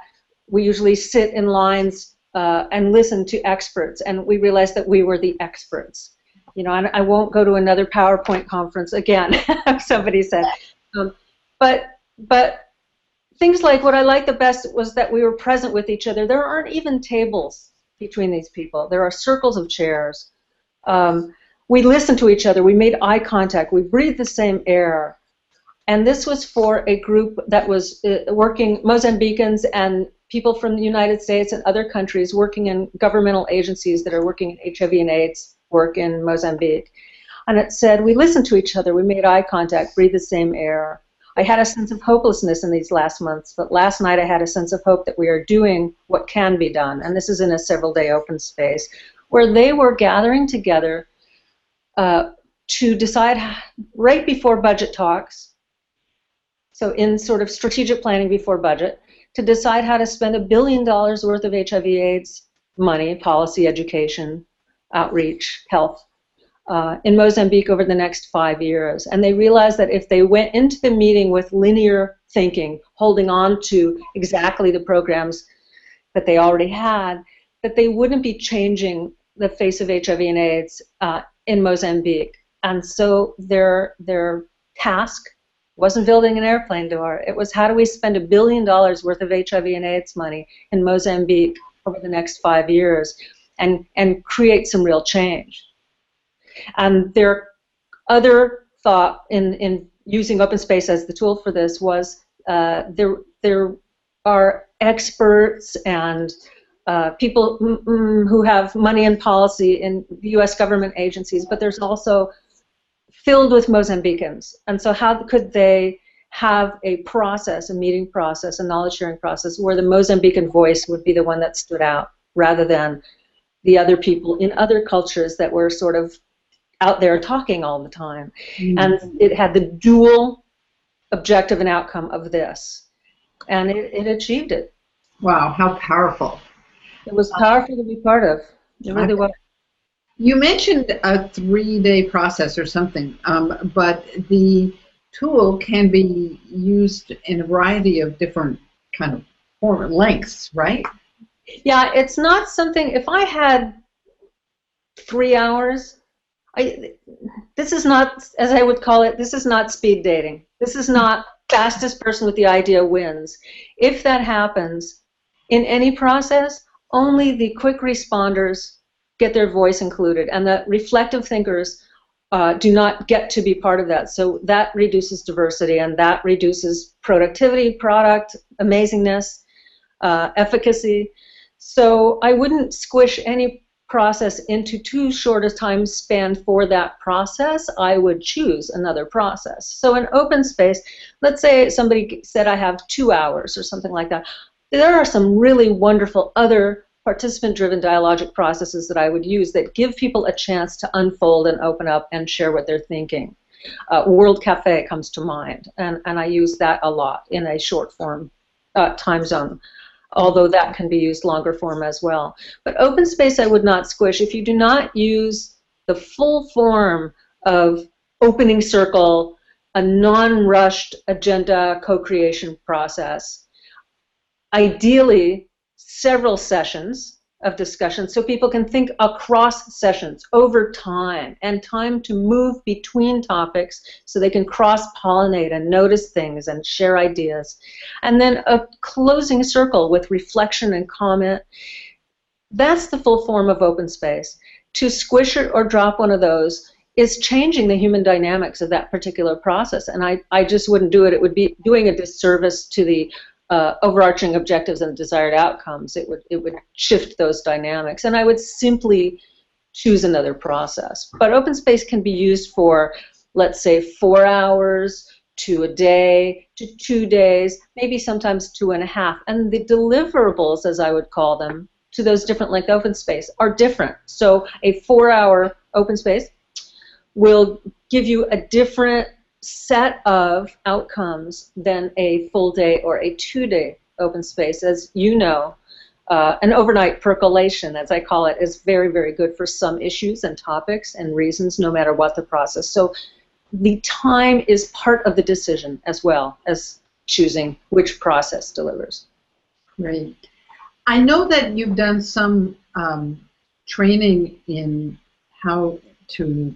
we 0.48 0.64
usually 0.64 0.94
sit 0.94 1.34
in 1.34 1.48
lines 1.48 2.16
uh, 2.34 2.64
and 2.72 2.90
listen 2.90 3.26
to 3.26 3.42
experts, 3.42 4.00
and 4.00 4.24
we 4.24 4.38
realized 4.38 4.74
that 4.76 4.88
we 4.88 5.02
were 5.02 5.18
the 5.18 5.38
experts. 5.40 6.12
You 6.54 6.64
know, 6.64 6.72
and 6.72 6.86
I 6.94 7.02
won't 7.02 7.34
go 7.34 7.44
to 7.44 7.56
another 7.56 7.84
PowerPoint 7.84 8.46
conference 8.46 8.94
again. 8.94 9.38
somebody 9.78 10.22
said, 10.22 10.46
um, 10.98 11.14
but 11.60 11.82
but 12.16 12.60
things 13.38 13.62
like 13.62 13.82
what 13.82 13.94
I 13.94 14.00
liked 14.00 14.26
the 14.26 14.32
best 14.32 14.74
was 14.74 14.94
that 14.94 15.12
we 15.12 15.20
were 15.20 15.36
present 15.36 15.74
with 15.74 15.90
each 15.90 16.06
other. 16.06 16.26
There 16.26 16.42
aren't 16.42 16.72
even 16.72 17.02
tables 17.02 17.72
between 17.98 18.30
these 18.30 18.48
people. 18.48 18.88
There 18.88 19.02
are 19.02 19.10
circles 19.10 19.56
of 19.56 19.68
chairs. 19.68 20.30
Um, 20.86 21.34
we 21.68 21.82
listened 21.82 22.18
to 22.18 22.28
each 22.28 22.46
other. 22.46 22.62
We 22.62 22.74
made 22.74 22.96
eye 23.00 23.18
contact. 23.18 23.72
We 23.72 23.82
breathed 23.82 24.18
the 24.18 24.24
same 24.24 24.62
air. 24.66 25.18
And 25.86 26.06
this 26.06 26.26
was 26.26 26.44
for 26.44 26.84
a 26.88 27.00
group 27.00 27.38
that 27.48 27.68
was 27.68 28.02
uh, 28.04 28.32
working, 28.32 28.82
Mozambicans 28.82 29.64
and 29.72 30.08
people 30.30 30.54
from 30.54 30.76
the 30.76 30.82
United 30.82 31.22
States 31.22 31.52
and 31.52 31.62
other 31.64 31.88
countries 31.88 32.34
working 32.34 32.66
in 32.66 32.90
governmental 32.98 33.46
agencies 33.50 34.02
that 34.04 34.14
are 34.14 34.24
working 34.24 34.58
in 34.58 34.74
HIV 34.76 34.92
and 34.92 35.10
AIDS 35.10 35.56
work 35.70 35.96
in 35.98 36.24
Mozambique. 36.24 36.90
And 37.46 37.58
it 37.58 37.72
said, 37.72 38.02
we 38.02 38.14
listened 38.14 38.46
to 38.46 38.56
each 38.56 38.76
other. 38.76 38.94
We 38.94 39.02
made 39.02 39.24
eye 39.24 39.42
contact, 39.42 39.94
breathed 39.94 40.14
the 40.14 40.20
same 40.20 40.54
air. 40.54 41.02
I 41.36 41.42
had 41.42 41.58
a 41.58 41.64
sense 41.64 41.90
of 41.90 42.00
hopelessness 42.00 42.62
in 42.62 42.70
these 42.70 42.92
last 42.92 43.20
months, 43.20 43.54
but 43.56 43.72
last 43.72 44.00
night 44.00 44.18
I 44.18 44.24
had 44.24 44.42
a 44.42 44.46
sense 44.46 44.72
of 44.72 44.82
hope 44.84 45.04
that 45.06 45.18
we 45.18 45.28
are 45.28 45.44
doing 45.44 45.94
what 46.06 46.28
can 46.28 46.56
be 46.58 46.72
done. 46.72 47.02
And 47.02 47.16
this 47.16 47.28
is 47.28 47.40
in 47.40 47.52
a 47.52 47.58
several 47.58 47.92
day 47.92 48.10
open 48.10 48.38
space 48.38 48.88
where 49.28 49.52
they 49.52 49.72
were 49.72 49.96
gathering 49.96 50.46
together 50.46 51.08
uh, 51.96 52.30
to 52.66 52.94
decide 52.94 53.56
right 53.96 54.24
before 54.24 54.62
budget 54.62 54.92
talks, 54.92 55.54
so 56.72 56.90
in 56.92 57.18
sort 57.18 57.42
of 57.42 57.50
strategic 57.50 58.00
planning 58.00 58.28
before 58.28 58.58
budget, 58.58 59.00
to 59.34 59.42
decide 59.42 59.84
how 59.84 59.96
to 59.96 60.06
spend 60.06 60.36
a 60.36 60.40
billion 60.40 60.84
dollars 60.84 61.24
worth 61.24 61.44
of 61.44 61.52
HIV 61.52 61.86
AIDS 61.86 62.42
money, 62.76 63.14
policy, 63.14 63.66
education, 63.66 64.44
outreach, 64.92 65.64
health 65.68 66.04
uh, 66.68 66.96
in 67.04 67.16
Mozambique 67.16 67.68
over 67.68 67.84
the 67.84 67.94
next 67.94 68.26
five 68.26 68.62
years. 68.62 69.06
And 69.06 69.22
they 69.22 69.32
realized 69.32 69.78
that 69.78 69.90
if 69.90 70.08
they 70.08 70.22
went 70.22 70.54
into 70.54 70.80
the 70.80 70.90
meeting 70.90 71.30
with 71.30 71.52
linear 71.52 72.18
thinking, 72.30 72.80
holding 72.94 73.28
on 73.28 73.60
to 73.64 74.00
exactly 74.14 74.70
the 74.70 74.80
programs 74.80 75.46
that 76.14 76.26
they 76.26 76.38
already 76.38 76.68
had, 76.68 77.22
that 77.62 77.76
they 77.76 77.88
wouldn't 77.88 78.22
be 78.22 78.38
changing 78.38 79.12
the 79.36 79.48
face 79.48 79.80
of 79.80 79.88
HIV 79.88 80.20
and 80.20 80.38
AIDS 80.38 80.80
uh, 81.00 81.22
in 81.46 81.62
Mozambique. 81.62 82.36
And 82.62 82.84
so 82.84 83.34
their 83.38 83.94
their 83.98 84.46
task 84.76 85.22
wasn't 85.76 86.06
building 86.06 86.38
an 86.38 86.44
airplane 86.44 86.88
door. 86.88 87.22
It 87.26 87.36
was 87.36 87.52
how 87.52 87.68
do 87.68 87.74
we 87.74 87.84
spend 87.84 88.16
a 88.16 88.20
billion 88.20 88.64
dollars 88.64 89.02
worth 89.02 89.20
of 89.20 89.30
HIV 89.30 89.66
and 89.66 89.84
AIDS 89.84 90.14
money 90.16 90.46
in 90.72 90.84
Mozambique 90.84 91.56
over 91.84 91.98
the 92.00 92.08
next 92.08 92.38
five 92.38 92.70
years 92.70 93.16
and, 93.58 93.84
and 93.96 94.24
create 94.24 94.66
some 94.66 94.82
real 94.82 95.02
change. 95.02 95.62
And 96.76 97.12
their 97.14 97.48
other 98.08 98.66
thought 98.82 99.24
in, 99.30 99.54
in 99.54 99.88
using 100.04 100.40
open 100.40 100.58
space 100.58 100.88
as 100.88 101.06
the 101.06 101.12
tool 101.12 101.36
for 101.36 101.52
this 101.52 101.80
was 101.80 102.24
uh, 102.48 102.84
there, 102.90 103.16
there 103.42 103.74
are 104.24 104.66
experts 104.80 105.76
and 105.86 106.32
uh, 106.86 107.10
people 107.10 107.56
who 107.58 108.42
have 108.42 108.74
money 108.74 109.06
and 109.06 109.18
policy 109.18 109.80
in 109.80 110.04
U.S. 110.20 110.54
government 110.54 110.92
agencies, 110.96 111.46
but 111.48 111.58
there's 111.58 111.78
also 111.78 112.30
filled 113.10 113.52
with 113.52 113.68
Mozambicans. 113.68 114.54
And 114.66 114.80
so, 114.80 114.92
how 114.92 115.22
could 115.24 115.52
they 115.52 115.98
have 116.28 116.78
a 116.82 116.98
process, 117.04 117.70
a 117.70 117.74
meeting 117.74 118.10
process, 118.10 118.58
a 118.58 118.64
knowledge 118.64 118.94
sharing 118.94 119.16
process, 119.18 119.58
where 119.58 119.76
the 119.76 119.82
Mozambican 119.82 120.52
voice 120.52 120.86
would 120.88 121.04
be 121.04 121.12
the 121.12 121.22
one 121.22 121.40
that 121.40 121.56
stood 121.56 121.80
out 121.80 122.10
rather 122.34 122.64
than 122.64 123.02
the 123.62 123.78
other 123.78 123.96
people 123.96 124.36
in 124.36 124.52
other 124.58 124.82
cultures 124.82 125.36
that 125.36 125.52
were 125.52 125.70
sort 125.70 125.96
of 125.96 126.18
out 126.80 127.00
there 127.00 127.18
talking 127.20 127.64
all 127.64 127.82
the 127.82 127.88
time. 127.88 128.32
Mm-hmm. 128.56 128.78
And 128.78 129.20
it 129.20 129.36
had 129.36 129.54
the 129.54 129.60
dual 129.60 130.44
objective 131.12 131.60
and 131.60 131.68
outcome 131.68 132.10
of 132.10 132.30
this. 132.30 132.86
And 133.48 133.70
it, 133.70 133.92
it 133.92 134.06
achieved 134.06 134.52
it. 134.52 134.74
Wow, 135.20 135.54
how 135.56 135.74
powerful. 135.74 136.40
It 137.06 137.12
was 137.12 137.30
powerful 137.38 137.76
to 137.76 137.84
be 137.84 137.96
part 137.96 138.24
of. 138.24 138.44
It 138.82 138.92
really 138.92 139.14
was. 139.14 139.30
You 140.16 140.36
mentioned 140.36 140.98
a 141.02 141.28
three 141.28 141.80
day 141.80 142.04
process 142.04 142.56
or 142.58 142.66
something, 142.66 143.18
um, 143.24 143.72
but 143.74 144.06
the 144.28 144.74
tool 145.12 145.58
can 145.58 145.88
be 145.88 146.40
used 146.46 147.12
in 147.26 147.40
a 147.40 147.46
variety 147.46 148.00
of 148.00 148.18
different 148.18 148.58
kind 148.96 149.14
of 149.14 149.24
form 149.60 149.90
lengths, 149.90 150.50
right? 150.54 150.84
Yeah, 151.64 151.90
it's 151.94 152.16
not 152.16 152.48
something. 152.48 152.90
If 152.90 153.08
I 153.08 153.24
had 153.24 153.82
three 154.96 155.34
hours, 155.34 155.98
I, 156.56 156.92
this 157.56 157.72
is 157.72 157.84
not, 157.84 158.24
as 158.38 158.50
I 158.52 158.62
would 158.62 158.80
call 158.80 159.02
it, 159.02 159.16
this 159.16 159.34
is 159.34 159.46
not 159.46 159.72
speed 159.72 160.02
dating. 160.02 160.44
This 160.60 160.76
is 160.76 160.88
not 160.88 161.26
fastest 161.50 162.00
person 162.00 162.26
with 162.26 162.36
the 162.36 162.46
idea 162.46 162.84
wins. 162.84 163.38
If 163.76 164.02
that 164.02 164.20
happens 164.20 165.02
in 165.50 165.64
any 165.64 165.92
process, 165.92 166.64
only 166.92 167.32
the 167.32 167.54
quick 167.58 167.80
responders 167.80 168.78
get 169.18 169.34
their 169.34 169.50
voice 169.50 169.80
included, 169.80 170.28
and 170.28 170.46
the 170.46 170.64
reflective 170.66 171.26
thinkers 171.26 171.82
uh, 172.32 172.54
do 172.54 172.72
not 172.72 173.06
get 173.06 173.30
to 173.30 173.42
be 173.42 173.54
part 173.54 173.80
of 173.80 173.88
that. 173.88 174.10
So 174.10 174.40
that 174.44 174.74
reduces 174.74 175.22
diversity, 175.22 175.78
and 175.78 175.96
that 175.98 176.24
reduces 176.24 176.94
productivity, 177.02 177.72
product, 177.72 178.36
amazingness, 178.60 179.42
uh, 180.00 180.30
efficacy. 180.36 181.10
So 181.58 182.18
I 182.22 182.32
wouldn't 182.32 182.74
squish 182.74 183.20
any 183.24 183.63
process 183.94 184.40
into 184.46 184.76
too 184.76 185.12
short 185.12 185.44
a 185.44 185.50
time 185.50 185.86
span 185.86 186.34
for 186.34 186.66
that 186.66 186.98
process, 186.98 187.70
I 187.78 187.96
would 187.96 188.20
choose 188.20 188.70
another 188.70 189.06
process. 189.06 189.68
So 189.68 189.94
in 189.94 190.08
open 190.12 190.42
space, 190.42 190.82
let's 191.22 191.40
say 191.40 191.70
somebody 191.70 192.20
said 192.24 192.48
I 192.48 192.56
have 192.56 192.84
two 192.88 193.12
hours 193.12 193.56
or 193.56 193.62
something 193.62 193.92
like 193.92 194.08
that. 194.08 194.26
There 194.72 194.96
are 194.96 195.04
some 195.04 195.38
really 195.38 195.70
wonderful 195.70 196.32
other 196.34 196.86
participant-driven 197.04 197.80
dialogic 197.80 198.34
processes 198.34 198.88
that 198.88 198.96
I 198.96 199.08
would 199.10 199.24
use 199.24 199.52
that 199.52 199.74
give 199.74 199.94
people 199.94 200.26
a 200.26 200.34
chance 200.34 200.76
to 200.78 200.90
unfold 200.94 201.46
and 201.46 201.60
open 201.60 201.86
up 201.86 202.08
and 202.10 202.28
share 202.28 202.50
what 202.50 202.66
they're 202.66 202.80
thinking. 202.94 203.36
Uh, 203.92 204.02
World 204.08 204.42
Cafe 204.42 204.88
comes 204.88 205.08
to 205.10 205.20
mind, 205.20 205.70
and, 205.78 206.00
and 206.04 206.18
I 206.18 206.24
use 206.24 206.58
that 206.58 206.80
a 206.82 206.90
lot 206.90 207.26
in 207.30 207.46
a 207.46 207.60
short 207.60 207.92
form 207.92 208.32
uh, 208.74 208.94
time 208.96 209.24
zone 209.24 209.60
although 210.14 210.48
that 210.48 210.74
can 210.74 210.88
be 210.88 210.98
used 210.98 211.24
longer 211.24 211.52
form 211.52 211.82
as 211.82 212.00
well. 212.02 212.36
But 212.64 212.80
open 212.80 213.06
space 213.06 213.38
I 213.38 213.46
would 213.46 213.64
not 213.64 213.88
squish. 213.88 214.20
If 214.20 214.34
you 214.34 214.44
do 214.44 214.54
not 214.54 214.94
use 214.96 215.56
the 215.86 215.94
full 215.94 216.48
form 216.50 217.12
of 217.46 217.86
opening 218.20 218.60
circle, 218.60 219.36
a 219.74 219.82
non-rushed 219.82 220.94
agenda 221.08 221.80
co-creation 221.84 222.56
process, 222.64 223.46
ideally 224.52 225.48
several 225.76 226.36
sessions 226.36 227.13
of 227.44 227.56
discussion 227.56 228.08
so 228.08 228.22
people 228.22 228.50
can 228.50 228.66
think 228.66 228.90
across 228.98 229.78
sessions 229.78 230.26
over 230.32 230.72
time 230.72 231.36
and 231.42 231.62
time 231.62 232.00
to 232.02 232.14
move 232.14 232.64
between 232.64 233.22
topics 233.22 233.82
so 234.06 234.18
they 234.18 234.30
can 234.30 234.44
cross 234.44 234.92
pollinate 234.94 235.52
and 235.52 235.68
notice 235.68 236.10
things 236.10 236.48
and 236.48 236.64
share 236.66 236.98
ideas. 236.98 237.58
And 238.02 238.20
then 238.20 238.42
a 238.46 238.66
closing 238.80 239.44
circle 239.44 239.90
with 239.90 240.10
reflection 240.10 240.72
and 240.72 240.88
comment. 240.88 241.42
That's 242.50 242.88
the 242.88 242.98
full 242.98 243.24
form 243.26 243.48
of 243.48 243.62
open 243.62 243.88
space. 243.88 244.38
To 244.74 244.90
squish 244.90 245.36
it 245.36 245.50
or 245.54 245.64
drop 245.64 245.98
one 245.98 246.10
of 246.10 246.20
those 246.20 246.72
is 246.96 247.18
changing 247.18 247.68
the 247.68 247.76
human 247.76 248.02
dynamics 248.02 248.60
of 248.60 248.70
that 248.70 248.90
particular 248.90 249.36
process. 249.36 249.88
And 249.88 250.04
I, 250.04 250.20
I 250.30 250.44
just 250.44 250.68
wouldn't 250.68 250.92
do 250.92 251.04
it. 251.04 251.12
It 251.12 251.20
would 251.20 251.34
be 251.34 251.56
doing 251.64 251.88
a 251.88 251.96
disservice 251.96 252.66
to 252.68 252.84
the 252.84 253.12
uh, 253.54 253.74
overarching 253.88 254.34
objectives 254.34 254.80
and 254.82 254.96
desired 254.96 255.34
outcomes, 255.46 255.96
it 256.00 256.08
would 256.08 256.22
it 256.34 256.42
would 256.42 256.56
shift 256.72 257.10
those 257.18 257.38
dynamics, 257.42 258.04
and 258.04 258.16
I 258.16 258.24
would 258.28 258.40
simply 258.40 259.20
choose 259.72 260.02
another 260.04 260.34
process. 260.34 260.96
But 261.20 261.32
open 261.32 261.54
space 261.54 261.84
can 261.84 262.02
be 262.02 262.16
used 262.30 262.46
for, 262.56 262.94
let's 263.34 263.60
say, 263.62 263.76
four 263.80 264.26
hours 264.26 264.90
to 265.36 265.64
a 265.64 265.68
day 265.68 266.48
to 266.58 266.64
two 266.88 267.06
days, 267.06 267.58
maybe 267.80 267.98
sometimes 267.98 268.52
two 268.58 268.70
and 268.72 268.82
a 268.82 268.92
half, 269.00 269.18
and 269.28 269.52
the 269.52 269.64
deliverables, 269.64 270.66
as 270.66 270.78
I 270.80 270.90
would 270.92 271.10
call 271.10 271.38
them, 271.38 271.68
to 271.92 272.02
those 272.02 272.24
different 272.24 272.52
length 272.52 272.70
open 272.70 272.94
space 272.94 273.30
are 273.38 273.52
different. 273.54 273.96
So 274.06 274.46
a 274.62 274.80
four-hour 274.80 275.56
open 275.74 275.96
space 275.96 276.26
will 277.14 277.60
give 277.90 278.06
you 278.06 278.26
a 278.30 278.38
different 278.58 279.08
set 279.44 280.00
of 280.06 280.56
outcomes 280.66 281.50
than 281.56 281.90
a 281.96 282.28
full 282.28 282.52
day 282.52 282.80
or 282.82 283.00
a 283.02 283.14
two 283.14 283.46
day 283.46 283.78
open 283.98 284.22
space. 284.22 284.62
As 284.62 284.90
you 284.94 285.16
know, 285.16 285.54
uh, 286.08 286.36
an 286.42 286.52
overnight 286.52 287.00
percolation, 287.00 287.76
as 287.76 287.90
I 287.90 288.00
call 288.00 288.26
it, 288.26 288.36
is 288.40 288.62
very, 288.62 288.88
very 288.88 289.12
good 289.12 289.36
for 289.36 289.46
some 289.46 289.80
issues 289.80 290.24
and 290.24 290.36
topics 290.36 290.94
and 290.94 291.14
reasons, 291.14 291.58
no 291.58 291.70
matter 291.70 291.92
what 291.92 292.14
the 292.14 292.22
process. 292.22 292.68
So 292.68 292.94
the 293.52 293.80
time 293.80 294.44
is 294.48 294.66
part 294.74 295.06
of 295.06 295.16
the 295.16 295.22
decision 295.22 295.80
as 295.86 296.02
well 296.02 296.38
as 296.46 296.80
choosing 297.06 297.56
which 297.70 298.00
process 298.00 298.50
delivers. 298.50 299.06
Great. 299.76 300.16
I 300.86 301.00
know 301.00 301.26
that 301.28 301.56
you've 301.56 301.76
done 301.76 302.00
some 302.00 302.56
um, 302.74 303.20
training 303.66 304.36
in 304.46 304.98
how 305.42 305.78
to 306.08 306.54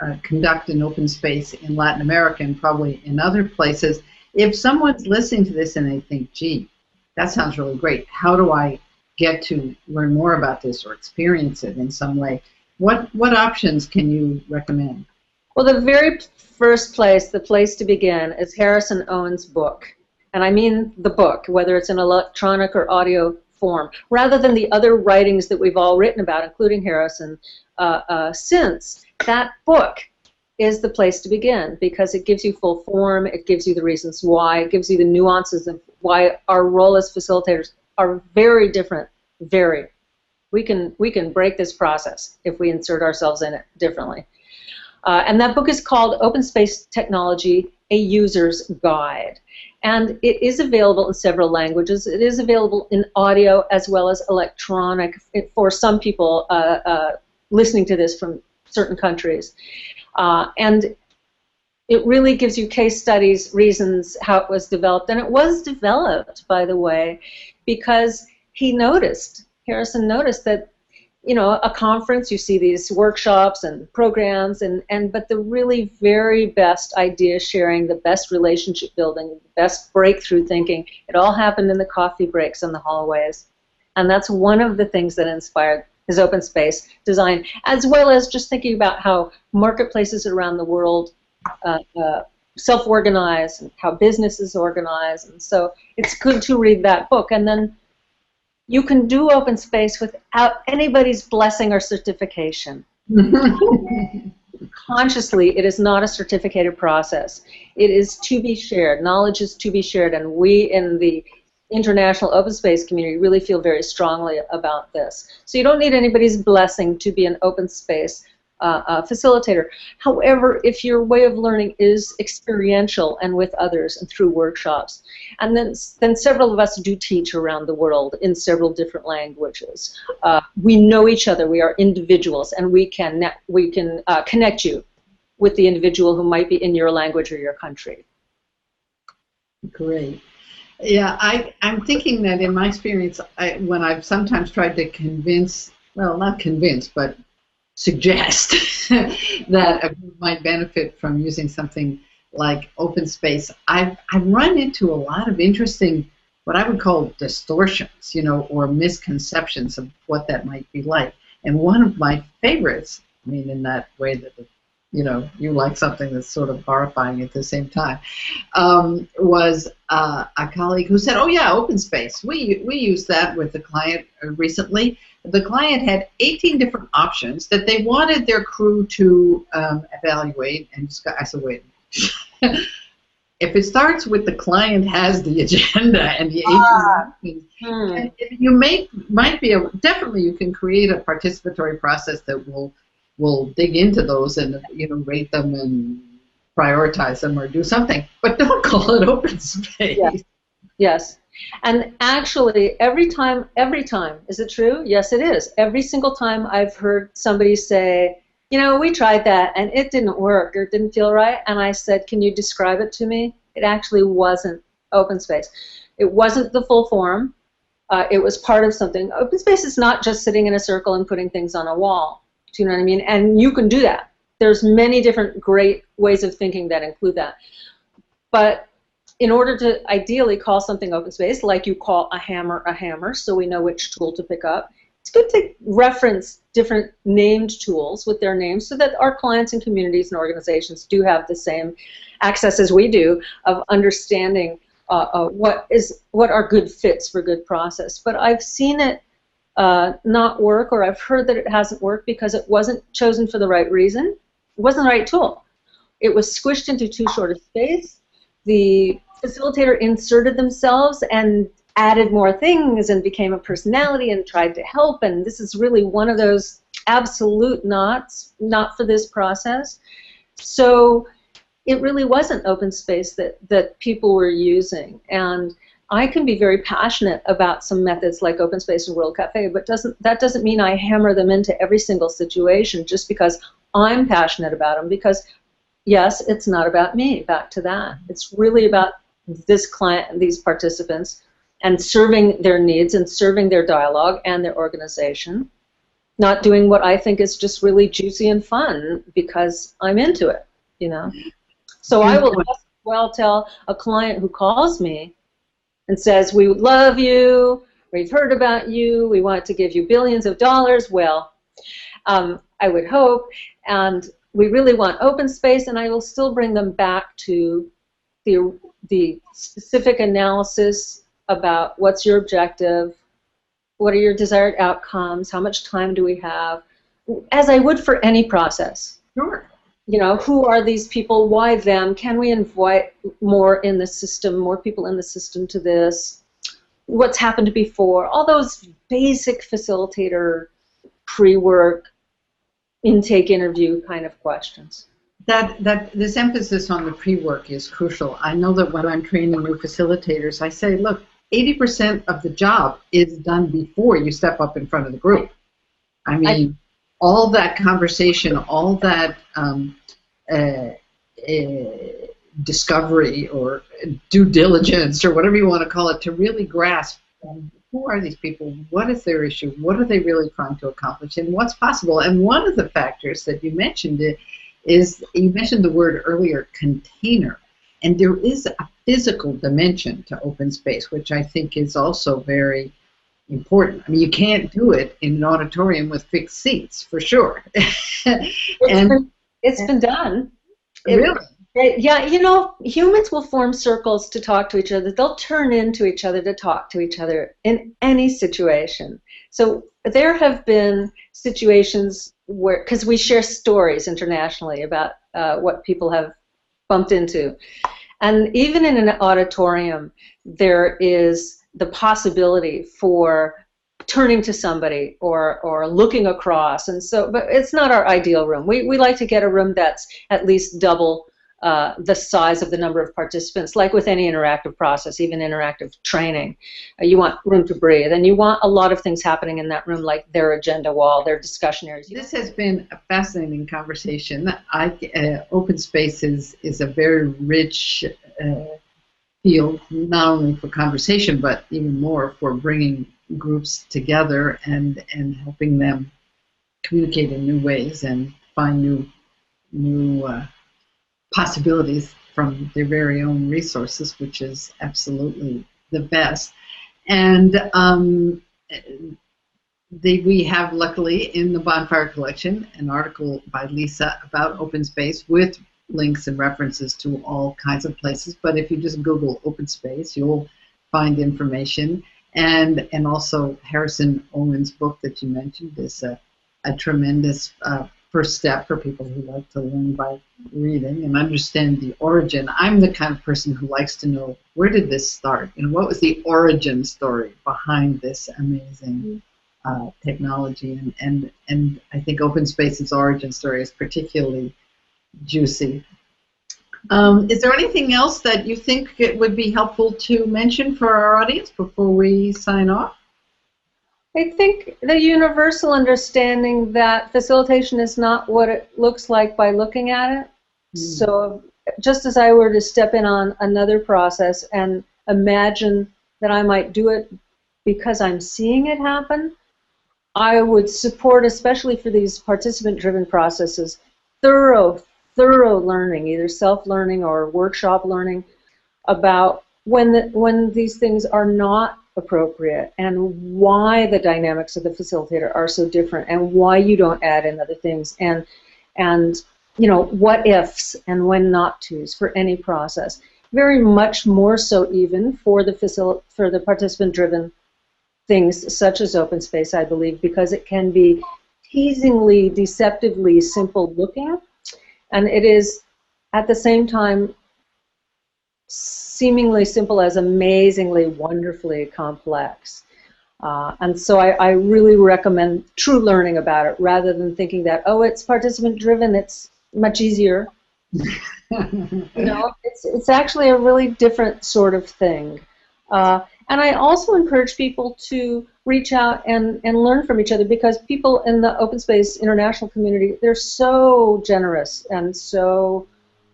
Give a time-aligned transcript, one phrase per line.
[0.00, 4.02] uh, conduct an open space in Latin America and probably in other places.
[4.34, 6.68] If someone's listening to this and they think, gee,
[7.16, 8.78] that sounds really great, how do I
[9.16, 12.42] get to learn more about this or experience it in some way?
[12.78, 15.06] What, what options can you recommend?
[15.54, 19.86] Well, the very first place, the place to begin, is Harrison Owen's book.
[20.34, 24.70] And I mean the book, whether it's in electronic or audio form, rather than the
[24.70, 27.38] other writings that we've all written about, including Harrison,
[27.78, 29.98] uh, uh, since that book
[30.58, 33.82] is the place to begin because it gives you full form, it gives you the
[33.82, 38.70] reasons why, it gives you the nuances of why our role as facilitators are very
[38.70, 39.08] different,
[39.40, 39.88] very.
[40.52, 44.24] We can we can break this process if we insert ourselves in it differently.
[45.04, 49.40] Uh, and that book is called Open Space Technology: A User's Guide,
[49.82, 52.06] and it is available in several languages.
[52.06, 55.16] It is available in audio as well as electronic
[55.54, 57.10] for some people uh, uh,
[57.50, 58.40] listening to this from
[58.78, 59.46] certain countries.
[60.24, 60.80] Uh, and
[61.88, 65.08] it really gives you case studies, reasons how it was developed.
[65.10, 67.20] And it was developed, by the way,
[67.72, 68.26] because
[68.60, 69.32] he noticed,
[69.68, 70.60] Harrison noticed that,
[71.28, 75.92] you know, a conference, you see these workshops and programs, and, and but the really
[76.00, 81.70] very best idea sharing, the best relationship building, the best breakthrough thinking, it all happened
[81.70, 83.46] in the coffee breaks and the hallways.
[83.96, 88.28] And that's one of the things that inspired his open space design, as well as
[88.28, 91.10] just thinking about how marketplaces around the world
[91.64, 92.22] uh, uh,
[92.56, 95.26] self-organize and how businesses organize.
[95.26, 97.30] And so it's good to read that book.
[97.30, 97.76] And then
[98.68, 102.84] you can do open space without anybody's blessing or certification.
[104.88, 107.42] Consciously, it is not a certificated process.
[107.76, 109.02] It is to be shared.
[109.02, 111.24] Knowledge is to be shared, and we in the
[111.70, 115.28] international open space community really feel very strongly about this.
[115.44, 118.24] So you don't need anybody's blessing to be an open space
[118.60, 119.66] uh, uh, facilitator.
[119.98, 125.02] However, if your way of learning is experiential and with others and through workshops,
[125.40, 130.00] and then then several of us do teach around the world in several different languages.
[130.22, 131.46] Uh, we know each other.
[131.46, 134.82] We are individuals, and we can we can uh, connect you
[135.36, 138.06] with the individual who might be in your language or your country.
[139.70, 140.22] Great.
[140.80, 145.70] Yeah, I, I'm thinking that in my experience, I, when I've sometimes tried to convince,
[145.94, 147.16] well, not convince, but
[147.74, 148.50] suggest
[148.90, 152.00] that a group might benefit from using something
[152.32, 156.10] like open space, I've, I've run into a lot of interesting,
[156.44, 161.14] what I would call distortions, you know, or misconceptions of what that might be like.
[161.44, 164.32] And one of my favorites, I mean, in that way that
[164.92, 167.98] you know, you like something that's sort of horrifying at the same time,
[168.54, 172.22] um, was uh, a colleague who said, "Oh yeah, open space.
[172.24, 174.98] We we used that with the client recently.
[175.24, 180.88] The client had 18 different options that they wanted their crew to um, evaluate." And
[181.18, 181.64] I said, "Wait."
[183.38, 188.06] if it starts with the client has the agenda and the ah, hmm.
[188.30, 192.72] you make might be a, definitely you can create a participatory process that will
[193.18, 196.02] will dig into those and you know rate them and
[196.56, 199.98] prioritize them or do something, but don't call it open space.
[199.98, 200.22] Yes.
[200.78, 201.18] yes.
[201.64, 204.82] And actually, every time, every time, is it true?
[204.86, 205.52] Yes, it is.
[205.58, 210.18] Every single time I've heard somebody say, you know, we tried that and it didn't
[210.18, 213.34] work or it didn't feel right, and I said, can you describe it to me?
[213.54, 215.50] It actually wasn't open space.
[215.98, 217.34] It wasn't the full form.
[217.90, 219.10] Uh, it was part of something.
[219.12, 222.25] Open space is not just sitting in a circle and putting things on a wall.
[222.56, 223.00] Do you know what I mean?
[223.00, 224.12] And you can do that.
[224.38, 227.36] There's many different great ways of thinking that include that.
[228.30, 228.68] But
[229.18, 233.14] in order to ideally call something open space, like you call a hammer a hammer,
[233.14, 238.06] so we know which tool to pick up, it's good to reference different named tools
[238.06, 241.74] with their names so that our clients and communities and organizations do have the same
[242.22, 247.22] access as we do of understanding uh, uh, what is what are good fits for
[247.22, 247.98] good process.
[247.98, 249.02] But I've seen it
[249.56, 253.38] uh, not work, or I've heard that it hasn't worked because it wasn't chosen for
[253.38, 254.16] the right reason.
[254.56, 255.44] It wasn't the right tool.
[256.00, 258.00] It was squished into too short a space.
[258.44, 264.62] The facilitator inserted themselves and added more things and became a personality and tried to
[264.62, 265.02] help.
[265.02, 269.78] And this is really one of those absolute nots, not for this process.
[270.36, 271.06] So
[271.66, 275.00] it really wasn't open space that, that people were using.
[275.10, 275.54] And
[275.90, 279.66] I can be very passionate about some methods like open space and World Cafe, but
[279.66, 283.38] doesn't that doesn't mean I hammer them into every single situation just because
[283.74, 284.88] I'm passionate about them.
[284.88, 285.22] Because
[285.84, 287.22] yes, it's not about me.
[287.22, 288.94] Back to that, it's really about
[289.46, 291.22] this client and these participants
[291.62, 295.50] and serving their needs and serving their dialogue and their organization.
[296.18, 300.46] Not doing what I think is just really juicy and fun because I'm into it,
[300.80, 301.12] you know.
[301.82, 302.34] So I will
[302.84, 305.14] well tell a client who calls me
[305.88, 310.26] and says, We love you, we've heard about you, we want to give you billions
[310.26, 310.90] of dollars.
[310.90, 311.32] Well,
[312.06, 313.28] um, I would hope,
[313.66, 317.70] and we really want open space, and I will still bring them back to
[318.24, 322.94] the, the specific analysis about what's your objective,
[323.78, 326.62] what are your desired outcomes, how much time do we have,
[327.32, 328.98] as I would for any process.
[329.14, 329.45] Sure
[329.86, 331.28] you know, who are these people?
[331.28, 331.94] Why them?
[331.94, 336.24] Can we invite more in the system, more people in the system to this?
[336.86, 338.06] What's happened before?
[338.06, 340.46] All those basic facilitator
[341.06, 341.86] pre-work
[342.82, 344.86] intake interview kind of questions.
[345.26, 348.18] That that this emphasis on the pre-work is crucial.
[348.20, 352.80] I know that when I'm training new facilitators, I say, look, 80% of the job
[352.92, 355.30] is done before you step up in front of the group.
[356.06, 356.58] I mean.
[357.00, 359.76] All that conversation, all that um,
[360.30, 360.70] uh,
[361.28, 361.64] uh,
[362.42, 363.62] discovery or
[364.10, 368.00] due diligence or whatever you want to call it to really grasp um, who are
[368.00, 371.54] these people, what is their issue, what are they really trying to accomplish, and what's
[371.54, 372.00] possible.
[372.00, 374.00] And one of the factors that you mentioned
[374.64, 377.38] is you mentioned the word earlier, container.
[377.82, 382.72] And there is a physical dimension to open space, which I think is also very
[383.28, 383.82] important.
[383.86, 387.42] I mean, you can't do it in an auditorium with fixed seats, for sure.
[387.54, 387.64] and
[388.04, 389.10] it's been,
[389.42, 390.32] it's been done.
[390.86, 391.18] Really?
[391.54, 394.92] It, yeah, you know, humans will form circles to talk to each other.
[394.92, 399.00] They'll turn into each other to talk to each other in any situation.
[399.30, 405.90] So there have been situations where, because we share stories internationally about uh, what people
[405.90, 406.12] have
[406.68, 407.36] bumped into.
[408.02, 409.92] And even in an auditorium,
[410.26, 413.34] there is the possibility for
[413.86, 416.68] turning to somebody or or looking across.
[416.68, 418.46] And so but it's not our ideal room.
[418.46, 421.06] We, we like to get a room that's at least double
[421.42, 425.76] uh, the size of the number of participants like with any interactive process even interactive
[425.82, 426.34] training.
[426.80, 429.48] Uh, you want room to breathe and you want a lot of things happening in
[429.48, 434.32] that room like their agenda wall their discussion areas this has been a fascinating conversation.
[434.50, 437.84] I, uh, open space is, is a very rich
[438.24, 438.44] uh,
[439.26, 442.86] field, not only for conversation, but even more for bringing
[443.18, 445.90] groups together and, and helping them
[446.62, 448.86] communicate in new ways and find new,
[449.50, 450.24] new uh,
[451.12, 456.32] possibilities from their very own resources, which is absolutely the best.
[456.88, 458.22] And um,
[459.82, 465.36] we have, luckily, in the Bonfire Collection, an article by Lisa about open space with
[465.68, 468.16] links and references to all kinds of places.
[468.22, 470.28] But if you just Google open space, you'll
[470.70, 471.82] find information.
[472.14, 476.00] And and also Harrison Owen's book that you mentioned is a,
[476.44, 480.00] a tremendous uh, first step for people who like to learn by
[480.32, 482.28] reading and understand the origin.
[482.36, 485.68] I'm the kind of person who likes to know where did this start and what
[485.68, 489.02] was the origin story behind this amazing
[489.44, 490.52] uh, technology.
[490.52, 494.34] And, and, and I think Open Space's origin story is particularly
[495.04, 495.64] juicy.
[496.70, 500.74] Um, is there anything else that you think it would be helpful to mention for
[500.74, 502.76] our audience before we sign off?
[503.96, 509.70] I think the universal understanding that facilitation is not what it looks like by looking
[509.70, 510.10] at it.
[510.56, 510.58] Mm.
[510.58, 511.22] So,
[511.60, 516.52] just as I were to step in on another process and imagine that I might
[516.52, 516.92] do it
[517.44, 519.14] because I'm seeing it happen,
[519.94, 523.58] I would support, especially for these participant driven processes,
[524.02, 524.62] thorough,
[524.96, 528.04] thorough learning, either self-learning or workshop learning,
[528.66, 534.50] about when the, when these things are not appropriate and why the dynamics of the
[534.50, 538.06] facilitator are so different and why you don't add in other things and
[538.56, 539.02] and
[539.36, 542.80] you know what ifs and when not tos for any process.
[543.12, 547.12] Very much more so even for the facil- for the participant-driven
[547.86, 550.82] things such as open space, I believe, because it can be
[551.30, 554.00] teasingly, deceptively simple looking,
[554.72, 555.42] and it is
[555.92, 556.94] at the same time
[558.28, 562.44] seemingly simple as amazingly, wonderfully complex.
[563.02, 567.42] Uh, and so I, I, really recommend true learning about it rather than thinking that,
[567.44, 570.08] oh, it's participant driven, it's much easier.
[571.74, 574.98] know, it's, it's actually a really different sort of thing.
[575.50, 580.04] Uh, and I also encourage people to reach out and, and learn from each other
[580.04, 585.46] because people in the open space international community, they're so generous and so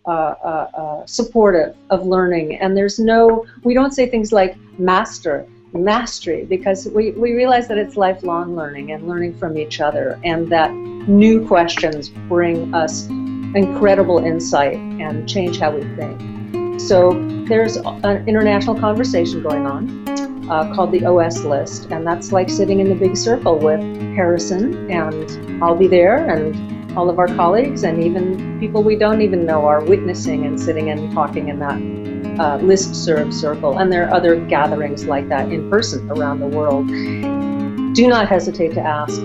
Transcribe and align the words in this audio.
uh, 0.05 0.09
uh, 0.11 0.69
uh, 0.75 1.05
supportive 1.05 1.75
of 1.89 2.05
learning. 2.05 2.57
And 2.57 2.75
there's 2.75 2.99
no, 2.99 3.45
we 3.63 3.73
don't 3.73 3.91
say 3.93 4.07
things 4.07 4.31
like 4.31 4.57
master, 4.77 5.47
mastery, 5.71 6.45
because 6.45 6.87
we, 6.89 7.11
we 7.11 7.33
realize 7.33 7.67
that 7.69 7.77
it's 7.77 7.95
lifelong 7.95 8.55
learning 8.55 8.91
and 8.91 9.07
learning 9.07 9.37
from 9.37 9.57
each 9.57 9.79
other, 9.79 10.19
and 10.23 10.47
that 10.49 10.71
new 10.73 11.47
questions 11.47 12.09
bring 12.09 12.73
us 12.75 13.07
incredible 13.55 14.19
insight 14.19 14.75
and 14.75 15.27
change 15.27 15.57
how 15.57 15.71
we 15.71 15.81
think. 15.95 16.42
So 16.79 17.11
there's 17.47 17.77
an 17.77 18.27
international 18.27 18.79
conversation 18.79 19.41
going 19.43 19.65
on 19.65 20.49
uh, 20.49 20.73
called 20.73 20.91
the 20.91 21.05
OS 21.05 21.43
list, 21.43 21.91
and 21.91 22.05
that's 22.05 22.31
like 22.31 22.49
sitting 22.49 22.79
in 22.79 22.89
the 22.89 22.95
big 22.95 23.15
circle 23.15 23.57
with 23.57 23.81
Harrison, 24.15 24.89
and 24.91 25.63
I'll 25.63 25.75
be 25.75 25.87
there, 25.87 26.29
and 26.29 26.97
all 26.97 27.09
of 27.09 27.17
our 27.17 27.27
colleagues 27.27 27.83
and 27.83 28.03
even 28.03 28.59
people 28.59 28.83
we 28.83 28.95
don't 28.95 29.21
even 29.21 29.45
know 29.45 29.65
are 29.65 29.83
witnessing 29.83 30.45
and 30.45 30.59
sitting 30.59 30.89
and 30.91 31.11
talking 31.11 31.49
in 31.49 31.59
that 31.59 31.77
uh, 32.39 32.57
listserv 32.59 33.33
circle. 33.33 33.79
And 33.79 33.91
there 33.91 34.07
are 34.07 34.13
other 34.13 34.35
gatherings 34.35 35.05
like 35.05 35.27
that 35.29 35.51
in 35.51 35.69
person 35.69 36.09
around 36.11 36.39
the 36.39 36.47
world. 36.47 36.87
Do 37.95 38.07
not 38.07 38.27
hesitate 38.27 38.73
to 38.73 38.81
ask 38.81 39.21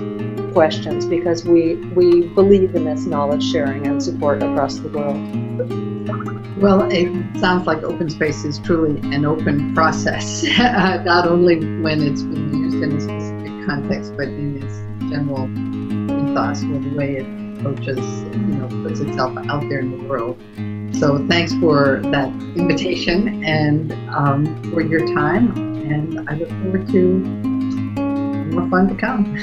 questions 0.52 1.04
because 1.06 1.44
we, 1.44 1.76
we 1.94 2.28
believe 2.28 2.74
in 2.74 2.84
this 2.84 3.06
knowledge 3.06 3.44
sharing 3.44 3.86
and 3.86 4.02
support 4.02 4.42
across 4.42 4.78
the 4.78 4.88
world. 4.88 6.37
Well, 6.60 6.90
it 6.90 7.06
sounds 7.38 7.68
like 7.68 7.84
open 7.84 8.10
space 8.10 8.44
is 8.44 8.58
truly 8.58 8.98
an 9.14 9.24
open 9.24 9.76
process, 9.76 10.42
not 10.58 11.28
only 11.28 11.60
when 11.82 12.02
it's 12.02 12.22
being 12.22 12.52
used 12.52 12.82
in 12.82 12.96
a 12.96 13.00
specific 13.00 13.64
context, 13.64 14.16
but 14.16 14.26
in 14.26 14.60
its 14.60 14.74
general 15.08 15.44
ethos 16.04 16.64
or 16.64 16.80
the 16.80 16.96
way 16.96 17.18
it 17.18 17.58
approaches, 17.60 18.04
you 18.32 18.56
know, 18.58 18.66
puts 18.82 18.98
itself 18.98 19.38
out 19.46 19.68
there 19.68 19.78
in 19.78 19.96
the 19.96 20.08
world. 20.08 20.36
So 20.96 21.24
thanks 21.28 21.54
for 21.54 22.00
that 22.10 22.28
invitation 22.56 23.44
and 23.44 23.92
um, 24.10 24.72
for 24.72 24.80
your 24.80 25.06
time, 25.14 25.56
and 25.88 26.28
I 26.28 26.34
look 26.34 26.48
forward 26.48 26.88
to 26.88 27.18
more 28.50 28.68
fun 28.68 28.88
to 28.88 28.96
come. 28.96 29.36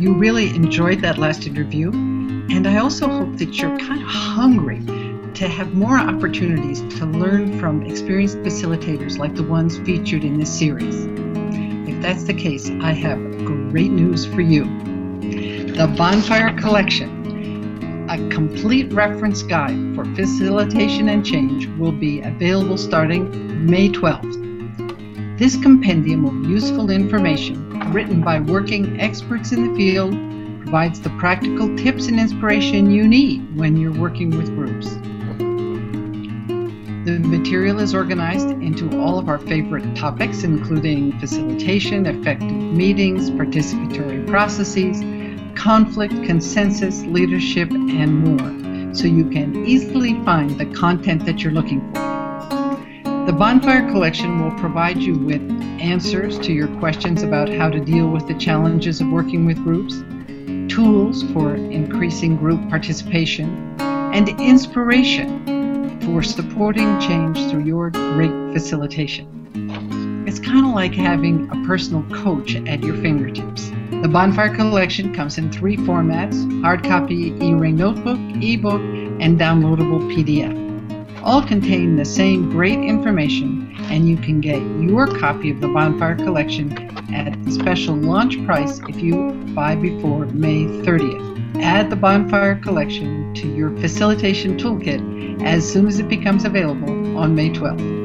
You 0.00 0.14
really 0.14 0.48
enjoyed 0.54 1.02
that 1.02 1.18
last 1.18 1.46
interview, 1.46 1.90
and 1.92 2.66
I 2.66 2.78
also 2.78 3.08
hope 3.08 3.36
that 3.36 3.60
you're 3.60 3.76
kind 3.76 4.00
of 4.00 4.08
hungry 4.08 5.05
to 5.36 5.46
have 5.46 5.74
more 5.74 5.98
opportunities 5.98 6.80
to 6.98 7.04
learn 7.04 7.60
from 7.60 7.82
experienced 7.82 8.38
facilitators 8.38 9.18
like 9.18 9.34
the 9.34 9.42
ones 9.42 9.76
featured 9.80 10.24
in 10.24 10.38
this 10.38 10.58
series. 10.58 11.04
If 11.86 12.00
that's 12.00 12.24
the 12.24 12.32
case, 12.32 12.70
I 12.80 12.92
have 12.92 13.18
great 13.44 13.90
news 13.90 14.24
for 14.24 14.40
you. 14.40 14.64
The 15.74 15.92
Bonfire 15.94 16.58
Collection, 16.58 18.08
a 18.08 18.16
complete 18.30 18.90
reference 18.94 19.42
guide 19.42 19.94
for 19.94 20.06
facilitation 20.14 21.10
and 21.10 21.24
change, 21.24 21.66
will 21.78 21.92
be 21.92 22.22
available 22.22 22.78
starting 22.78 23.66
May 23.66 23.90
12th. 23.90 25.38
This 25.38 25.54
compendium 25.60 26.24
of 26.24 26.50
useful 26.50 26.90
information, 26.90 27.92
written 27.92 28.22
by 28.22 28.40
working 28.40 28.98
experts 29.02 29.52
in 29.52 29.68
the 29.68 29.76
field, 29.76 30.14
provides 30.62 30.98
the 30.98 31.10
practical 31.10 31.76
tips 31.76 32.06
and 32.06 32.18
inspiration 32.18 32.90
you 32.90 33.06
need 33.06 33.54
when 33.54 33.76
you're 33.76 33.92
working 33.92 34.30
with 34.30 34.46
groups. 34.56 34.96
Material 37.46 37.78
is 37.78 37.94
organized 37.94 38.50
into 38.50 39.00
all 39.00 39.20
of 39.20 39.28
our 39.28 39.38
favorite 39.38 39.94
topics, 39.94 40.42
including 40.42 41.16
facilitation, 41.20 42.04
effective 42.04 42.50
meetings, 42.50 43.30
participatory 43.30 44.26
processes, 44.26 44.98
conflict, 45.56 46.12
consensus, 46.24 47.04
leadership, 47.04 47.70
and 47.70 48.18
more, 48.18 48.92
so 48.92 49.06
you 49.06 49.30
can 49.30 49.64
easily 49.64 50.20
find 50.24 50.58
the 50.58 50.66
content 50.74 51.24
that 51.24 51.44
you're 51.44 51.52
looking 51.52 51.80
for. 51.92 52.00
The 53.26 53.32
Bonfire 53.32 53.88
Collection 53.92 54.42
will 54.42 54.58
provide 54.58 54.98
you 54.98 55.16
with 55.16 55.40
answers 55.80 56.40
to 56.40 56.52
your 56.52 56.66
questions 56.80 57.22
about 57.22 57.48
how 57.48 57.70
to 57.70 57.78
deal 57.78 58.08
with 58.08 58.26
the 58.26 58.34
challenges 58.34 59.00
of 59.00 59.06
working 59.06 59.46
with 59.46 59.62
groups, 59.62 60.02
tools 60.68 61.22
for 61.32 61.54
increasing 61.54 62.36
group 62.36 62.68
participation, 62.68 63.76
and 63.78 64.28
inspiration 64.40 65.55
for 66.04 66.22
supporting 66.22 66.98
change 67.00 67.38
through 67.50 67.64
your 67.64 67.90
great 67.90 68.52
facilitation. 68.52 70.24
It's 70.26 70.40
kind 70.40 70.66
of 70.66 70.74
like 70.74 70.92
having 70.92 71.48
a 71.50 71.66
personal 71.66 72.02
coach 72.14 72.56
at 72.56 72.82
your 72.82 72.96
fingertips. 72.96 73.70
The 74.02 74.08
Bonfire 74.08 74.54
Collection 74.54 75.14
comes 75.14 75.38
in 75.38 75.50
three 75.52 75.76
formats 75.76 76.36
hard 76.62 76.82
copy 76.82 77.32
e 77.40 77.54
ring 77.54 77.76
notebook, 77.76 78.18
ebook, 78.42 78.80
and 79.20 79.38
downloadable 79.38 80.00
PDF. 80.12 80.54
All 81.22 81.42
contain 81.42 81.96
the 81.96 82.04
same 82.04 82.50
great 82.50 82.78
information, 82.78 83.74
and 83.90 84.08
you 84.08 84.16
can 84.16 84.40
get 84.40 84.60
your 84.80 85.06
copy 85.06 85.50
of 85.50 85.60
the 85.60 85.68
Bonfire 85.68 86.16
Collection 86.16 86.72
at 87.14 87.42
the 87.44 87.52
special 87.52 87.94
launch 87.94 88.44
price 88.44 88.80
if 88.88 88.96
you 89.00 89.32
buy 89.54 89.74
before 89.74 90.26
May 90.26 90.64
30th. 90.84 91.35
Add 91.62 91.90
the 91.90 91.96
Bonfire 91.96 92.56
Collection 92.56 93.32
to 93.34 93.48
your 93.48 93.76
facilitation 93.78 94.56
toolkit 94.58 95.42
as 95.42 95.70
soon 95.70 95.86
as 95.86 95.98
it 95.98 96.08
becomes 96.08 96.44
available 96.44 97.16
on 97.18 97.34
May 97.34 97.50
12th. 97.50 97.96